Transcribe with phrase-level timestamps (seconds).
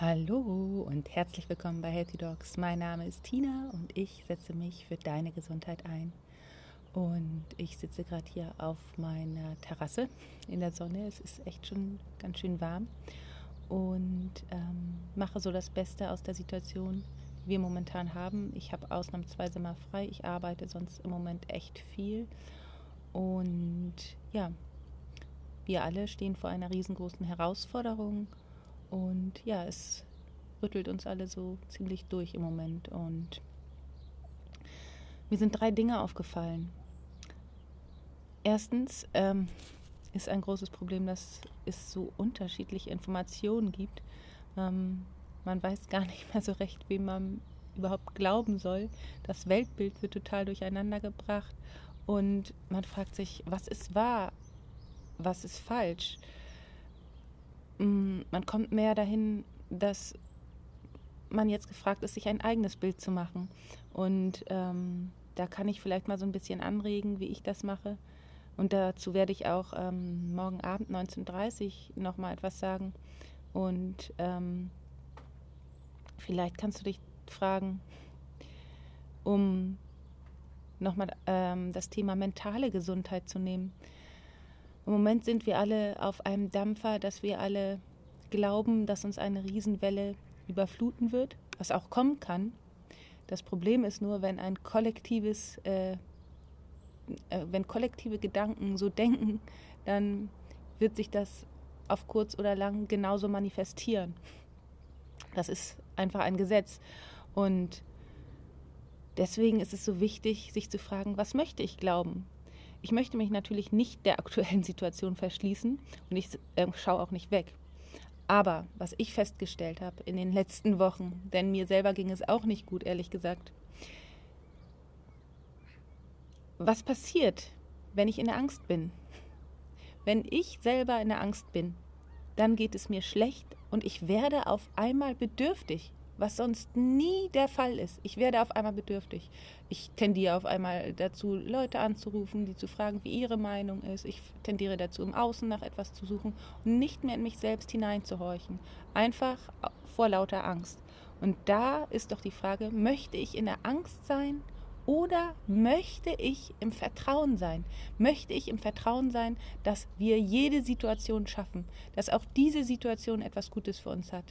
[0.00, 2.56] Hallo und herzlich willkommen bei Healthy Dogs.
[2.56, 6.12] Mein Name ist Tina und ich setze mich für deine Gesundheit ein.
[6.94, 10.08] Und ich sitze gerade hier auf meiner Terrasse
[10.46, 11.08] in der Sonne.
[11.08, 12.86] Es ist echt schon ganz schön warm
[13.68, 17.02] und ähm, mache so das Beste aus der Situation,
[17.44, 18.52] die wir momentan haben.
[18.54, 20.06] Ich habe ausnahmsweise mal frei.
[20.06, 22.28] Ich arbeite sonst im Moment echt viel.
[23.12, 23.94] Und
[24.32, 24.52] ja,
[25.64, 28.28] wir alle stehen vor einer riesengroßen Herausforderung
[28.90, 30.04] und ja, es
[30.62, 32.88] rüttelt uns alle so ziemlich durch im Moment.
[32.88, 33.40] Und
[35.30, 36.70] mir sind drei Dinge aufgefallen.
[38.44, 39.48] Erstens ähm,
[40.14, 44.02] ist ein großes Problem, dass es so unterschiedliche Informationen gibt.
[44.56, 45.04] Ähm,
[45.44, 47.40] man weiß gar nicht mehr so recht, wem man
[47.76, 48.88] überhaupt glauben soll.
[49.22, 51.54] Das Weltbild wird total durcheinander gebracht
[52.06, 54.32] und man fragt sich, was ist wahr,
[55.18, 56.18] was ist falsch.
[57.78, 60.14] Mm, man kommt mehr dahin, dass
[61.30, 63.48] man jetzt gefragt ist, sich ein eigenes Bild zu machen.
[63.92, 67.96] Und ähm, da kann ich vielleicht mal so ein bisschen anregen, wie ich das mache.
[68.56, 71.64] Und dazu werde ich auch ähm, morgen Abend 19.30
[71.96, 72.92] Uhr nochmal etwas sagen.
[73.52, 74.70] Und ähm,
[76.18, 76.98] vielleicht kannst du dich
[77.30, 77.80] fragen,
[79.22, 79.78] um
[80.80, 83.72] nochmal ähm, das Thema mentale Gesundheit zu nehmen.
[84.88, 87.78] Im Moment sind wir alle auf einem Dampfer, dass wir alle
[88.30, 90.14] glauben, dass uns eine Riesenwelle
[90.48, 92.54] überfluten wird, was auch kommen kann.
[93.26, 95.96] Das Problem ist nur, wenn ein kollektives, äh, äh,
[97.50, 99.42] wenn kollektive Gedanken so denken,
[99.84, 100.30] dann
[100.78, 101.44] wird sich das
[101.88, 104.14] auf kurz oder lang genauso manifestieren.
[105.34, 106.80] Das ist einfach ein Gesetz.
[107.34, 107.82] Und
[109.18, 112.24] deswegen ist es so wichtig, sich zu fragen, was möchte ich glauben?
[112.80, 115.78] Ich möchte mich natürlich nicht der aktuellen Situation verschließen
[116.10, 117.52] und ich äh, schaue auch nicht weg.
[118.26, 122.44] Aber was ich festgestellt habe in den letzten Wochen, denn mir selber ging es auch
[122.44, 123.52] nicht gut, ehrlich gesagt,
[126.58, 127.52] was passiert,
[127.94, 128.90] wenn ich in der Angst bin?
[130.04, 131.74] Wenn ich selber in der Angst bin,
[132.36, 137.48] dann geht es mir schlecht und ich werde auf einmal bedürftig was sonst nie der
[137.48, 138.00] Fall ist.
[138.02, 139.30] Ich werde auf einmal bedürftig.
[139.68, 144.04] Ich tendiere auf einmal dazu, Leute anzurufen, die zu fragen, wie ihre Meinung ist.
[144.04, 146.34] Ich tendiere dazu, im Außen nach etwas zu suchen
[146.64, 148.58] und nicht mehr in mich selbst hineinzuhorchen.
[148.94, 149.38] Einfach
[149.96, 150.82] vor lauter Angst.
[151.20, 154.42] Und da ist doch die Frage, möchte ich in der Angst sein
[154.86, 157.64] oder möchte ich im Vertrauen sein?
[157.98, 163.50] Möchte ich im Vertrauen sein, dass wir jede Situation schaffen, dass auch diese Situation etwas
[163.50, 164.24] Gutes für uns hat?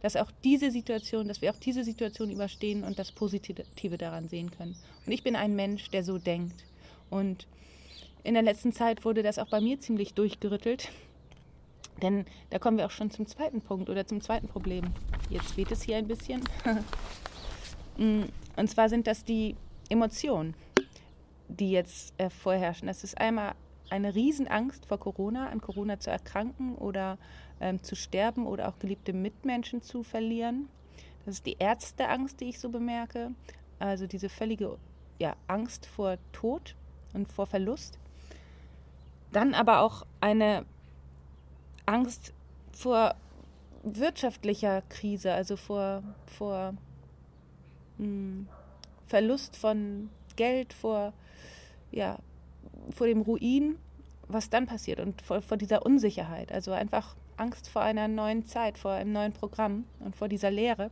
[0.00, 4.50] Dass auch diese Situation, dass wir auch diese Situation überstehen und das Positive daran sehen
[4.50, 4.76] können.
[5.06, 6.64] Und ich bin ein Mensch, der so denkt.
[7.10, 7.46] Und
[8.24, 10.88] in der letzten Zeit wurde das auch bei mir ziemlich durchgerüttelt.
[12.00, 14.84] Denn da kommen wir auch schon zum zweiten Punkt oder zum zweiten Problem.
[15.30, 16.42] Jetzt weht es hier ein bisschen.
[17.98, 18.22] Mm,
[18.56, 19.54] und zwar sind das die
[19.90, 20.54] Emotionen,
[21.48, 22.88] die jetzt äh, vorherrschen.
[22.88, 23.52] Das ist einmal
[23.90, 27.18] eine Riesenangst vor Corona, an Corona zu erkranken oder
[27.62, 30.68] ähm, zu sterben oder auch geliebte Mitmenschen zu verlieren.
[31.24, 33.30] Das ist die erste Angst, die ich so bemerke.
[33.78, 34.76] Also diese völlige
[35.18, 36.74] ja, Angst vor Tod
[37.14, 37.98] und vor Verlust.
[39.30, 40.66] Dann aber auch eine
[41.86, 42.34] Angst
[42.72, 43.14] vor
[43.84, 46.74] wirtschaftlicher Krise, also vor, vor
[47.98, 48.48] mh, hm,
[49.06, 51.12] Verlust von Geld, vor,
[51.90, 52.18] ja,
[52.90, 53.78] vor dem Ruin,
[54.28, 56.50] was dann passiert und vor, vor dieser Unsicherheit.
[56.50, 60.90] Also einfach Angst vor einer neuen Zeit, vor einem neuen Programm und vor dieser Lehre,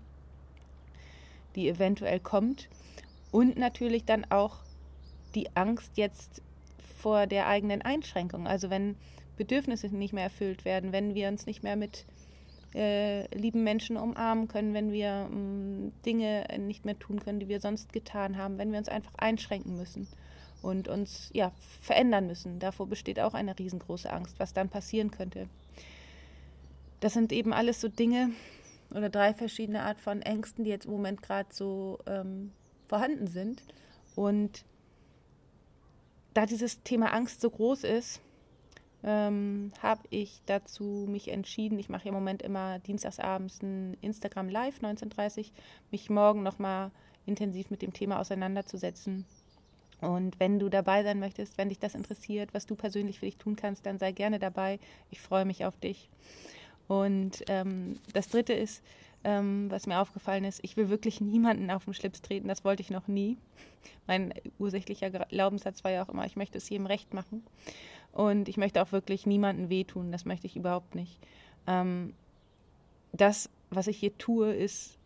[1.54, 2.68] die eventuell kommt.
[3.30, 4.56] Und natürlich dann auch
[5.36, 6.42] die Angst jetzt
[6.98, 8.48] vor der eigenen Einschränkung.
[8.48, 8.96] Also wenn
[9.36, 12.04] Bedürfnisse nicht mehr erfüllt werden, wenn wir uns nicht mehr mit
[12.74, 17.48] äh, lieben Menschen umarmen können, wenn wir mh, mm, Dinge nicht mehr tun können, die
[17.48, 20.08] wir sonst getan haben, wenn wir uns einfach einschränken müssen
[20.62, 22.58] und uns ja verändern müssen.
[22.58, 25.48] Davor besteht auch eine riesengroße Angst, was dann passieren könnte.
[27.00, 28.30] Das sind eben alles so Dinge
[28.94, 32.52] oder drei verschiedene Art von Ängsten, die jetzt im Moment gerade so ähm,
[32.88, 33.62] vorhanden sind.
[34.16, 34.64] Und
[36.34, 38.20] da dieses Thema Angst so groß ist,
[39.02, 44.80] ähm, habe ich dazu mich entschieden, ich mache im Moment immer dienstagsabends ein Instagram Live
[44.80, 45.52] 19.30
[45.90, 46.90] mich morgen nochmal
[47.24, 49.24] intensiv mit dem Thema auseinanderzusetzen.
[50.00, 53.36] Und wenn du dabei sein möchtest, wenn dich das interessiert, was du persönlich für dich
[53.36, 54.78] tun kannst, dann sei gerne dabei.
[55.10, 56.08] Ich freue mich auf dich.
[56.90, 58.82] Und ähm, das Dritte ist,
[59.22, 62.48] ähm, was mir aufgefallen ist, ich will wirklich niemanden auf den Schlips treten.
[62.48, 63.36] Das wollte ich noch nie.
[64.08, 67.44] Mein ursächlicher Glaubenssatz war ja auch immer, ich möchte es jedem recht machen.
[68.12, 70.10] Und ich möchte auch wirklich niemanden wehtun.
[70.10, 71.20] Das möchte ich überhaupt nicht.
[71.68, 72.12] Ähm,
[73.12, 74.98] das was ich hier tue, ist,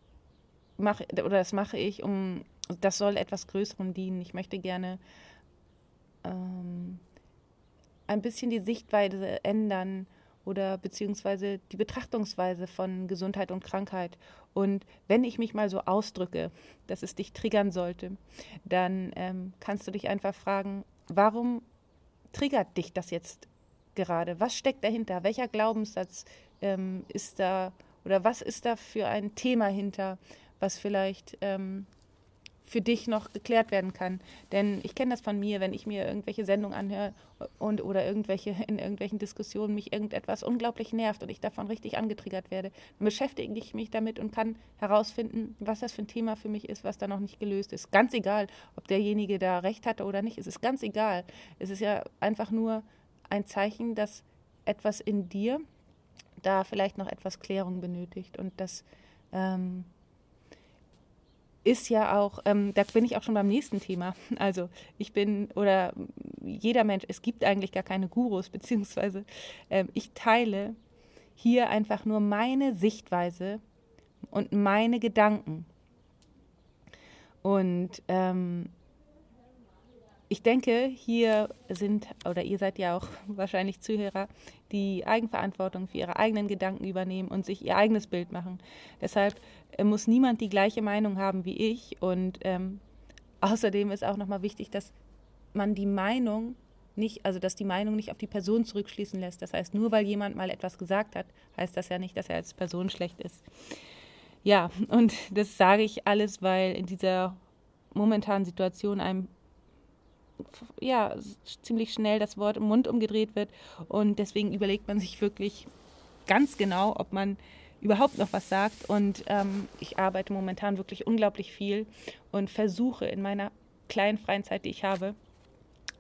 [0.79, 2.45] mach, oder das mache ich, um,
[2.81, 4.23] das soll etwas Größerem dienen.
[4.23, 4.99] Ich möchte gerne
[6.25, 6.99] ähm,
[8.07, 10.07] ein bisschen die Sichtweise ändern
[10.45, 14.19] oder beziehungsweise die Betrachtungsweise von Gesundheit und Krankheit.
[14.53, 16.51] Und wenn ich mich mal so ausdrücke,
[16.87, 18.13] dass es dich triggern sollte,
[18.65, 21.63] dann ähm, kannst du dich einfach fragen, warum
[22.33, 23.49] triggert dich das jetzt
[23.95, 24.39] gerade?
[24.41, 25.23] Was steckt dahinter?
[25.23, 26.25] Welcher Glaubenssatz
[26.61, 27.73] ähm, ist da
[28.05, 30.19] oder was ist da für ein Thema hinter,
[30.61, 31.87] was vielleicht ähm,
[32.65, 34.21] für dich noch geklärt werden kann.
[34.51, 37.15] Denn ich kenne das von mir, wenn ich mir irgendwelche Sendungen anhöre
[37.59, 42.51] und oder irgendwelche in irgendwelchen Diskussionen mich irgendetwas unglaublich nervt und ich davon richtig angetriggert
[42.51, 46.49] werde, dann beschäftige ich mich damit und kann herausfinden, was das für ein Thema für
[46.49, 47.93] mich ist, was da noch nicht gelöst ist.
[47.93, 48.47] Ganz egal,
[48.77, 50.39] ob derjenige da recht hatte oder nicht.
[50.39, 51.25] Es ist ganz egal.
[51.59, 52.83] Es ist ja einfach nur
[53.29, 54.23] ein Zeichen, dass
[54.65, 55.61] etwas in dir
[56.43, 58.85] da vielleicht noch etwas Klärung benötigt und das
[59.33, 59.85] ähm,
[61.65, 64.15] ist ja auch, ähm, da bin ich auch schon beim nächsten Thema.
[64.39, 64.69] Also
[64.99, 65.93] ich bin, oder
[66.43, 69.25] jeder Mensch, es gibt eigentlich gar keine Gurus, beziehungsweise
[69.71, 70.77] ähm, ich teile
[71.35, 73.61] hier einfach nur meine Sichtweise
[74.31, 75.67] und meine Gedanken.
[77.43, 78.71] Und ähm,
[80.29, 84.29] ich denke, hier sind, oder ihr seid ja auch wahrscheinlich Zuhörer,
[84.73, 88.59] die Eigenverantwortung für ihre eigenen Gedanken übernehmen und sich ihr eigenes Bild machen.
[89.01, 89.35] Deshalb
[89.77, 92.01] äh, muss niemand die gleiche Meinung haben wie ich.
[92.01, 92.81] Und ähm,
[93.41, 94.93] außerdem ist auch nochmal wichtig, dass
[95.53, 96.57] man die Meinung
[96.97, 99.43] nicht, also dass die Meinung nicht auf die Person zurückschließen lässt.
[99.43, 101.27] Das heißt, nur weil jemand mal etwas gesagt hat,
[101.57, 103.43] heißt das ja nicht, dass er als Person schlecht ist.
[104.43, 107.37] Ja, und das sage ich alles, weil in dieser
[107.95, 109.29] momentanen Situation einem
[110.81, 111.17] ja,
[111.63, 113.51] ziemlich schnell das Wort im Mund umgedreht wird.
[113.89, 115.67] Und deswegen überlegt man sich wirklich
[116.27, 117.37] ganz genau, ob man
[117.81, 118.89] überhaupt noch was sagt.
[118.89, 121.87] Und ähm, ich arbeite momentan wirklich unglaublich viel
[122.33, 123.53] und versuche in meiner
[123.89, 125.15] kleinen freien Zeit, die ich habe,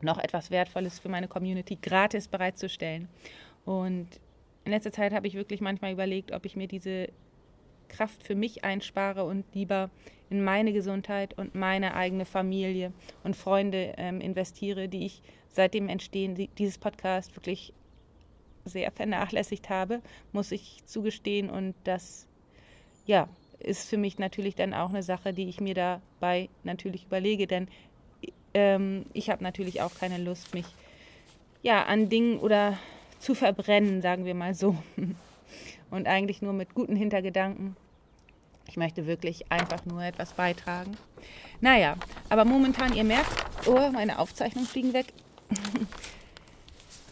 [0.00, 3.08] noch etwas Wertvolles für meine Community gratis bereitzustellen.
[3.64, 4.08] Und
[4.64, 7.08] in letzter Zeit habe ich wirklich manchmal überlegt, ob ich mir diese
[7.88, 9.90] Kraft für mich einspare und lieber
[10.30, 12.92] in meine Gesundheit und meine eigene Familie
[13.22, 17.72] und Freunde ähm, investiere, die ich seit dem Entstehen dieses Podcasts wirklich
[18.64, 20.00] sehr vernachlässigt habe,
[20.32, 21.50] muss ich zugestehen.
[21.50, 22.26] Und das,
[23.06, 23.28] ja,
[23.60, 27.68] ist für mich natürlich dann auch eine Sache, die ich mir dabei natürlich überlege, denn
[28.52, 30.66] ähm, ich habe natürlich auch keine Lust, mich
[31.62, 32.78] ja an Dingen oder
[33.18, 34.76] zu verbrennen, sagen wir mal so.
[35.94, 37.76] Und eigentlich nur mit guten Hintergedanken
[38.68, 40.96] ich möchte wirklich einfach nur etwas beitragen.
[41.60, 41.96] Naja,
[42.28, 43.30] aber momentan, ihr merkt,
[43.66, 45.06] oh, meine Aufzeichnungen fliegen weg.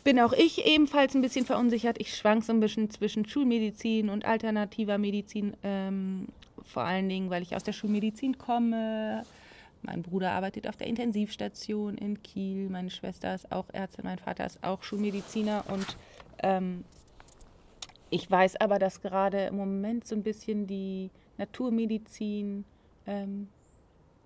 [0.04, 2.00] Bin auch ich ebenfalls ein bisschen verunsichert.
[2.00, 5.56] Ich schwank so ein bisschen zwischen Schulmedizin und alternativer Medizin.
[5.62, 6.26] Ähm,
[6.64, 9.22] vor allen Dingen, weil ich aus der Schulmedizin komme.
[9.82, 12.68] Mein Bruder arbeitet auf der Intensivstation in Kiel.
[12.68, 14.04] Meine Schwester ist auch Ärztin.
[14.04, 15.64] Mein Vater ist auch Schulmediziner.
[15.68, 15.96] Und
[16.42, 16.84] ähm,
[18.12, 22.64] ich weiß aber, dass gerade im Moment so ein bisschen die Naturmedizin
[23.06, 23.48] ähm,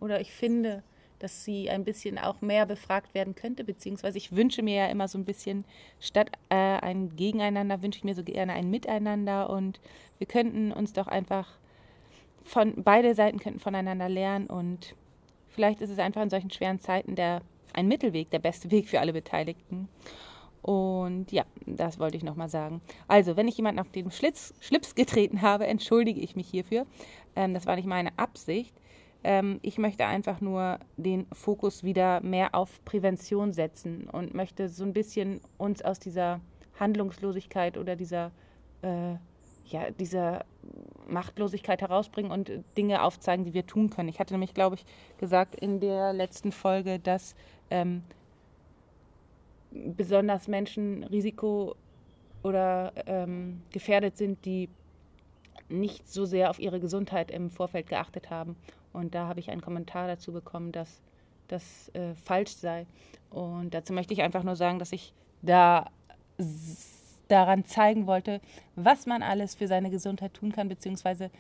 [0.00, 0.82] oder ich finde,
[1.20, 5.06] dass sie ein bisschen auch mehr befragt werden könnte, beziehungsweise ich wünsche mir ja immer
[5.06, 5.64] so ein bisschen,
[6.00, 9.80] statt äh, ein Gegeneinander, wünsche ich mir so gerne ein Miteinander und
[10.18, 11.48] wir könnten uns doch einfach
[12.42, 14.96] von, beide Seiten könnten voneinander lernen und
[15.48, 17.40] vielleicht ist es einfach in solchen schweren Zeiten der,
[17.72, 19.88] ein Mittelweg, der beste Weg für alle Beteiligten.
[20.66, 22.80] Und ja, das wollte ich nochmal sagen.
[23.06, 26.86] Also, wenn ich jemanden auf den Schlitz, Schlips getreten habe, entschuldige ich mich hierfür.
[27.36, 28.74] Ähm, das war nicht meine Absicht.
[29.22, 34.82] Ähm, ich möchte einfach nur den Fokus wieder mehr auf Prävention setzen und möchte so
[34.82, 36.40] ein bisschen uns aus dieser
[36.80, 38.32] Handlungslosigkeit oder dieser,
[38.82, 39.12] äh,
[39.66, 40.46] ja, dieser
[41.06, 44.08] Machtlosigkeit herausbringen und Dinge aufzeigen, die wir tun können.
[44.08, 44.84] Ich hatte nämlich, glaube ich,
[45.18, 47.36] gesagt in der letzten Folge, dass
[47.70, 48.02] ähm,
[49.96, 51.76] besonders Menschen Risiko
[52.42, 54.68] oder ähm, gefährdet sind, die
[55.68, 58.56] nicht so sehr auf ihre Gesundheit im Vorfeld geachtet haben.
[58.92, 61.00] Und da habe ich einen Kommentar dazu bekommen, dass
[61.48, 62.86] das äh, falsch sei.
[63.30, 65.86] Und dazu möchte ich einfach nur sagen, dass ich da
[67.28, 68.40] daran zeigen wollte,
[68.76, 71.30] was man alles für seine Gesundheit tun kann, beziehungsweise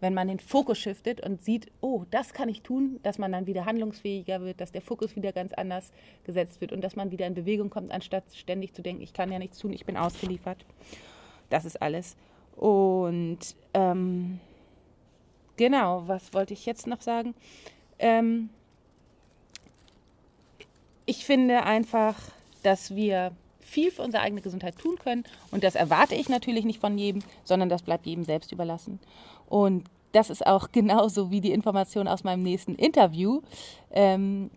[0.00, 3.46] wenn man den Fokus shiftet und sieht, oh, das kann ich tun, dass man dann
[3.46, 5.92] wieder handlungsfähiger wird, dass der Fokus wieder ganz anders
[6.24, 9.32] gesetzt wird und dass man wieder in Bewegung kommt, anstatt ständig zu denken, ich kann
[9.32, 10.64] ja nichts tun, ich bin ausgeliefert.
[11.48, 12.16] Das ist alles.
[12.56, 13.38] Und
[13.74, 14.40] ähm,
[15.56, 17.34] genau, was wollte ich jetzt noch sagen?
[17.98, 18.50] Ähm,
[21.06, 22.16] ich finde einfach,
[22.62, 23.32] dass wir
[23.66, 25.24] viel für unsere eigene Gesundheit tun können.
[25.50, 29.00] Und das erwarte ich natürlich nicht von jedem, sondern das bleibt jedem selbst überlassen.
[29.48, 33.42] Und das ist auch genauso wie die Information aus meinem nächsten Interview.
[33.90, 34.50] Ähm,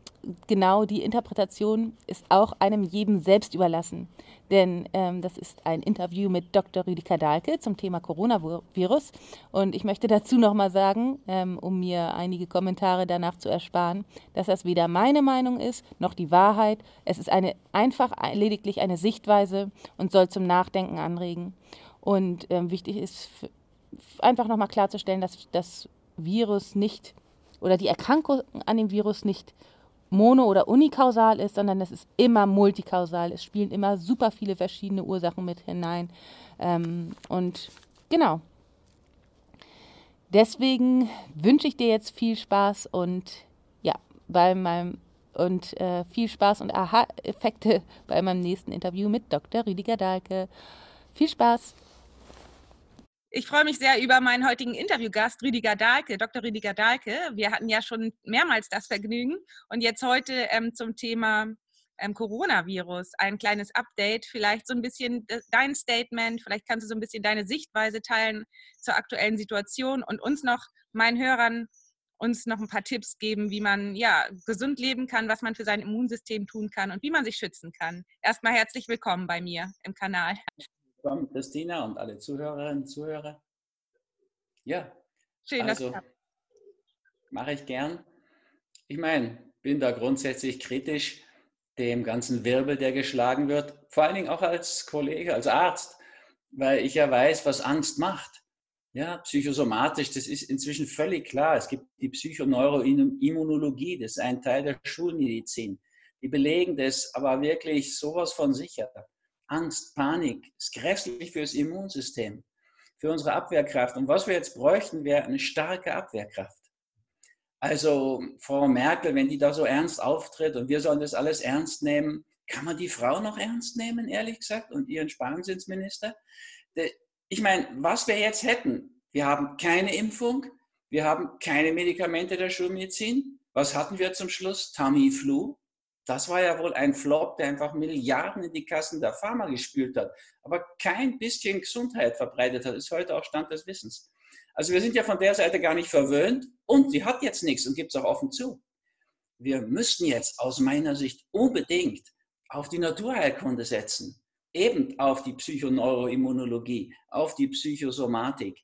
[0.47, 4.07] genau die Interpretation ist auch einem jedem selbst überlassen.
[4.51, 6.85] Denn ähm, das ist ein Interview mit Dr.
[6.87, 9.11] Rüdiger Dahlke zum Thema Coronavirus.
[9.51, 14.47] Und ich möchte dazu nochmal sagen, ähm, um mir einige Kommentare danach zu ersparen, dass
[14.47, 16.79] das weder meine Meinung ist, noch die Wahrheit.
[17.05, 21.53] Es ist eine, einfach lediglich eine Sichtweise und soll zum Nachdenken anregen.
[22.01, 23.29] Und ähm, wichtig ist
[24.19, 27.13] einfach nochmal klarzustellen, dass das Virus nicht
[27.61, 29.53] oder die Erkrankung an dem Virus nicht
[30.09, 33.31] mono- oder unikausal ist, sondern es ist immer multikausal.
[33.31, 36.09] Es spielen immer super viele verschiedene Ursachen mit hinein.
[36.59, 37.69] Ähm, und
[38.09, 38.41] genau.
[40.29, 43.31] Deswegen wünsche ich dir jetzt viel Spaß und
[43.81, 43.95] ja,
[44.27, 44.97] bei meinem
[45.33, 49.65] und äh, viel Spaß und Aha-Effekte bei meinem nächsten Interview mit Dr.
[49.65, 50.49] Rüdiger Dahlke.
[51.13, 51.75] Viel Spaß!
[53.31, 56.41] Ich freue mich sehr über meinen heutigen Interviewgast, Rüdiger Dahlke, Dr.
[56.41, 57.15] Rüdiger Dahlke.
[57.35, 59.37] Wir hatten ja schon mehrmals das Vergnügen
[59.69, 61.45] und jetzt heute ähm, zum Thema
[61.99, 66.95] ähm, Coronavirus ein kleines Update, vielleicht so ein bisschen dein Statement, vielleicht kannst du so
[66.95, 68.45] ein bisschen deine Sichtweise teilen
[68.81, 71.67] zur aktuellen Situation und uns noch, meinen Hörern,
[72.17, 75.65] uns noch ein paar Tipps geben, wie man ja gesund leben kann, was man für
[75.65, 78.05] sein Immunsystem tun kann und wie man sich schützen kann.
[78.23, 80.33] Erstmal herzlich willkommen bei mir im Kanal
[81.01, 83.41] willkommen, Christina und alle Zuhörerinnen und Zuhörer.
[84.65, 84.91] Ja,
[85.45, 85.93] schön, also,
[87.31, 88.03] mache ich gern.
[88.87, 91.21] Ich meine, bin da grundsätzlich kritisch
[91.77, 95.97] dem ganzen Wirbel, der geschlagen wird, vor allen Dingen auch als Kollege, als Arzt,
[96.51, 98.43] weil ich ja weiß, was Angst macht.
[98.91, 101.55] Ja, psychosomatisch, das ist inzwischen völlig klar.
[101.55, 105.79] Es gibt die Psychoneuroimmunologie, das ist ein Teil der Schulmedizin.
[106.21, 108.91] Die belegen das aber wirklich sowas von sicher.
[109.49, 112.43] Angst, Panik ist grässlich für das Immunsystem,
[112.97, 113.97] für unsere Abwehrkraft.
[113.97, 116.57] Und was wir jetzt bräuchten, wäre eine starke Abwehrkraft.
[117.59, 121.83] Also Frau Merkel, wenn die da so ernst auftritt und wir sollen das alles ernst
[121.83, 126.15] nehmen, kann man die Frau noch ernst nehmen, ehrlich gesagt, und ihren Sparrensinsminister?
[127.27, 130.45] Ich meine, was wir jetzt hätten, wir haben keine Impfung,
[130.89, 133.39] wir haben keine Medikamente der Schulmedizin.
[133.53, 134.71] Was hatten wir zum Schluss?
[134.71, 135.58] Tamiflu.
[136.09, 139.95] Das war ja wohl ein Flop, der einfach Milliarden in die Kassen der Pharma gespült
[139.95, 140.11] hat,
[140.41, 144.11] aber kein bisschen Gesundheit verbreitet hat, ist heute auch Stand des Wissens.
[144.55, 147.67] Also wir sind ja von der Seite gar nicht verwöhnt und sie hat jetzt nichts
[147.67, 148.59] und gibt es auch offen zu.
[149.37, 152.01] Wir müssten jetzt aus meiner Sicht unbedingt
[152.49, 154.19] auf die Naturheilkunde setzen,
[154.51, 158.57] eben auf die Psychoneuroimmunologie, auf die Psychosomatik.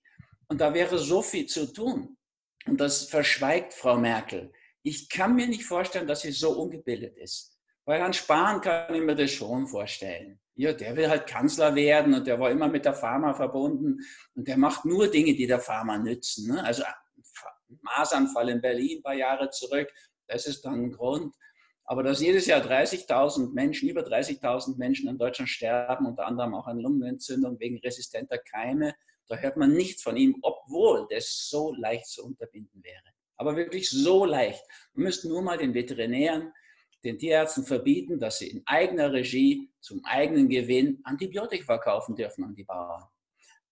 [0.47, 2.17] Und da wäre so viel zu tun.
[2.65, 4.51] Und das verschweigt Frau Merkel.
[4.87, 7.57] Ich kann mir nicht vorstellen, dass sie so ungebildet ist.
[7.85, 10.39] Bei Herrn Spahn kann ich mir das schon vorstellen.
[10.53, 13.97] Ja, der will halt Kanzler werden und der war immer mit der Pharma verbunden
[14.35, 16.53] und der macht nur Dinge, die der Pharma nützen.
[16.53, 16.63] Ne?
[16.63, 16.83] Also
[17.81, 19.91] Maßanfall in Berlin ein paar Jahre zurück,
[20.27, 21.33] das ist dann ein Grund.
[21.85, 26.67] Aber dass jedes Jahr 30.000 Menschen, über 30.000 Menschen in Deutschland sterben, unter anderem auch
[26.67, 28.93] an Lungenentzündung wegen resistenter Keime,
[29.27, 33.14] da hört man nichts von ihm, obwohl das so leicht zu unterbinden wäre.
[33.37, 34.63] Aber wirklich so leicht.
[34.93, 36.53] Wir müssten nur mal den Veterinären,
[37.03, 42.55] den Tierärzten verbieten, dass sie in eigener Regie zum eigenen Gewinn Antibiotika verkaufen dürfen an
[42.55, 43.03] die Bauern.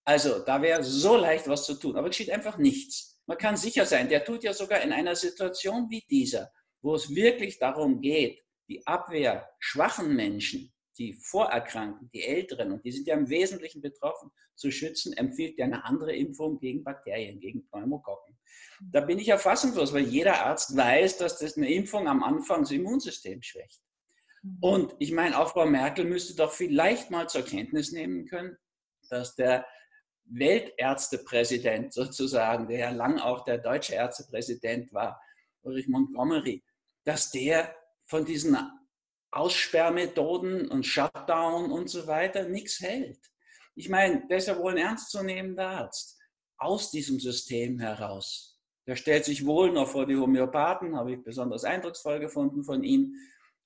[0.06, 3.20] Also da wäre so leicht was zu tun, aber es geschieht einfach nichts.
[3.26, 6.52] Man kann sicher sein, der tut ja sogar in einer Situation wie dieser,
[6.82, 12.92] wo es wirklich darum geht, die Abwehr schwachen Menschen die Vorerkrankten, die Älteren, und die
[12.92, 17.68] sind ja im Wesentlichen betroffen, zu schützen, empfiehlt ja eine andere Impfung gegen Bakterien, gegen
[17.68, 18.38] Pneumokokken.
[18.92, 22.62] Da bin ich ja fassungslos, weil jeder Arzt weiß, dass das eine Impfung am Anfang
[22.62, 23.82] das Immunsystem schwächt.
[24.44, 24.58] Mhm.
[24.62, 28.58] Und ich meine, auch Frau Merkel müsste doch vielleicht mal zur Kenntnis nehmen können,
[29.10, 29.66] dass der
[30.26, 35.22] Weltärztepräsident sozusagen, der ja lang auch der deutsche Ärztepräsident war,
[35.64, 36.64] Ulrich Montgomery,
[37.04, 38.58] dass der von diesen
[39.34, 43.20] Aussperrmethoden und Shutdown und so weiter nichts hält.
[43.76, 46.20] Ich meine, der ist ja wohl ein ernstzunehmender Arzt
[46.58, 48.60] aus diesem System heraus.
[48.86, 53.16] Der stellt sich wohl noch vor die Homöopathen, habe ich besonders eindrucksvoll gefunden von ihm,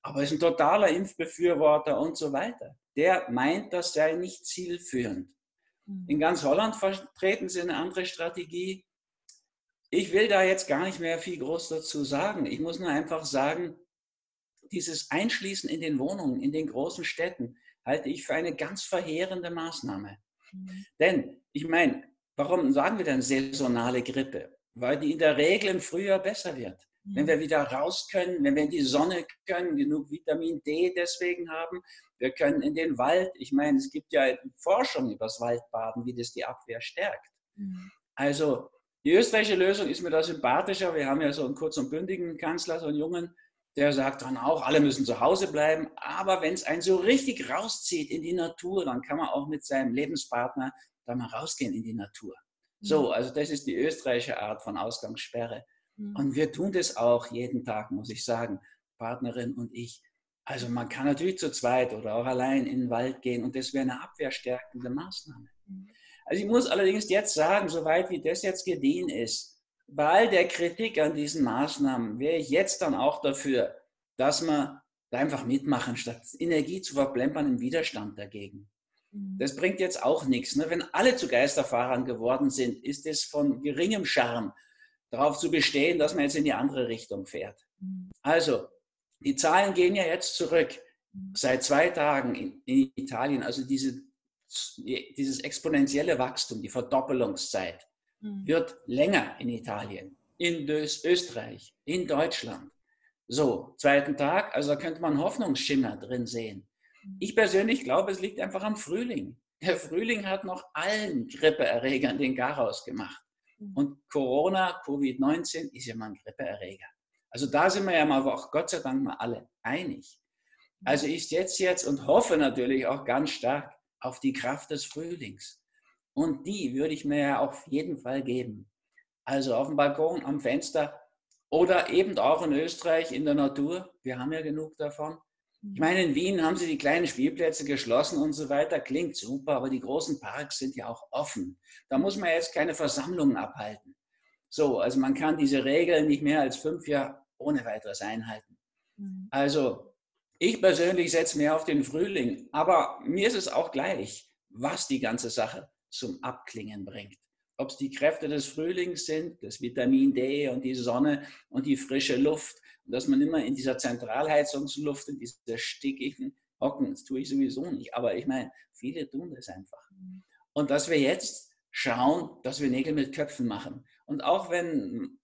[0.01, 2.77] aber ist ein totaler Impfbefürworter und so weiter.
[2.95, 5.29] Der meint, das sei nicht zielführend.
[5.85, 6.05] Hm.
[6.07, 8.85] In ganz Holland vertreten sie eine andere Strategie.
[9.89, 12.45] Ich will da jetzt gar nicht mehr viel groß dazu sagen.
[12.45, 13.75] Ich muss nur einfach sagen,
[14.71, 19.49] dieses Einschließen in den Wohnungen, in den großen Städten, halte ich für eine ganz verheerende
[19.49, 20.17] Maßnahme.
[20.51, 20.85] Mhm.
[20.99, 22.03] Denn, ich meine,
[22.35, 24.57] warum sagen wir denn saisonale Grippe?
[24.75, 26.79] Weil die in der Regel im Frühjahr besser wird.
[27.03, 27.27] wenn mhm.
[27.27, 31.81] wir wieder raus können, wenn wir in die Sonne können, genug Vitamin D deswegen haben.
[32.19, 33.31] Wir können in den Wald.
[33.35, 37.31] Ich meine, es gibt ja Forschung über das Waldbaden, wie das die Abwehr stärkt.
[37.55, 37.91] Mhm.
[38.15, 38.69] Also
[39.05, 40.93] die österreichische Lösung ist mir da sympathischer.
[40.93, 43.33] Wir haben ja so einen kurz und bündigen Kanzler, so einen Jungen,
[43.77, 45.87] der sagt dann auch, alle müssen zu Hause bleiben.
[45.95, 49.63] Aber wenn es einen so richtig rauszieht in die Natur, dann kann man auch mit
[49.63, 50.73] seinem Lebenspartner
[51.05, 52.33] da mal rausgehen in die Natur.
[52.81, 53.11] So, mhm.
[53.11, 55.63] also das ist die österreichische Art von Ausgangssperre.
[55.95, 56.15] Mhm.
[56.15, 58.59] Und wir tun das auch jeden Tag, muss ich sagen,
[58.97, 60.01] Partnerin und ich.
[60.43, 63.73] Also man kann natürlich zu zweit oder auch allein in den Wald gehen und das
[63.73, 65.49] wäre eine abwehrstärkende Maßnahme.
[65.67, 65.87] Mhm.
[66.25, 69.56] Also ich muss allerdings jetzt sagen, soweit wie das jetzt gediehen ist,
[69.87, 73.75] bei all der Kritik an diesen Maßnahmen wäre ich jetzt dann auch dafür,
[74.17, 74.79] dass man
[75.09, 78.69] da einfach mitmachen, statt Energie zu verplempern im Widerstand dagegen.
[79.11, 79.37] Mhm.
[79.39, 80.55] Das bringt jetzt auch nichts.
[80.55, 80.65] Ne?
[80.69, 84.53] Wenn alle zu Geisterfahrern geworden sind, ist es von geringem Charme,
[85.09, 87.65] darauf zu bestehen, dass man jetzt in die andere Richtung fährt.
[87.79, 88.11] Mhm.
[88.21, 88.67] Also,
[89.19, 90.69] die Zahlen gehen ja jetzt zurück.
[91.13, 91.33] Mhm.
[91.33, 94.05] Seit zwei Tagen in, in Italien, also diese
[94.77, 97.86] dieses exponentielle Wachstum, die Verdoppelungszeit.
[98.21, 102.71] Wird länger in Italien, in Österreich, in Deutschland.
[103.27, 106.67] So, zweiten Tag, also da könnte man Hoffnungsschimmer drin sehen.
[107.03, 107.17] Mhm.
[107.19, 109.37] Ich persönlich glaube, es liegt einfach am Frühling.
[109.61, 113.21] Der Frühling hat noch allen Grippeerregern den Garaus gemacht.
[113.57, 113.73] Mhm.
[113.75, 116.87] Und Corona, Covid-19 ist ja mal ein Grippeerreger.
[117.29, 120.19] Also da sind wir ja mal auch Gott sei Dank mal alle einig.
[120.85, 125.61] Also ich jetzt jetzt und hoffe natürlich auch ganz stark, auf die Kraft des Frühlings.
[126.17, 128.67] Und die würde ich mir ja auf jeden Fall geben.
[129.23, 130.99] Also auf dem Balkon, am Fenster
[131.51, 133.93] oder eben auch in Österreich in der Natur.
[134.01, 135.19] Wir haben ja genug davon.
[135.75, 138.79] Ich meine, in Wien haben sie die kleinen Spielplätze geschlossen und so weiter.
[138.79, 141.59] Klingt super, aber die großen Parks sind ja auch offen.
[141.87, 143.95] Da muss man jetzt keine Versammlungen abhalten.
[144.49, 148.57] So, also man kann diese Regeln nicht mehr als fünf Jahre ohne weiteres einhalten.
[148.95, 149.27] Mhm.
[149.29, 149.93] Also
[150.39, 154.99] ich persönlich setze mehr auf den Frühling, aber mir ist es auch gleich, was die
[154.99, 157.17] ganze Sache zum Abklingen bringt.
[157.57, 161.75] Ob es die Kräfte des Frühlings sind, das Vitamin D und die Sonne und die
[161.75, 167.21] frische Luft und dass man immer in dieser Zentralheizungsluft, in dieser stickigen hocken, das tue
[167.21, 169.89] ich sowieso nicht, aber ich meine, viele tun das einfach.
[170.53, 173.85] Und dass wir jetzt schauen, dass wir Nägel mit Köpfen machen.
[174.05, 175.19] Und auch wenn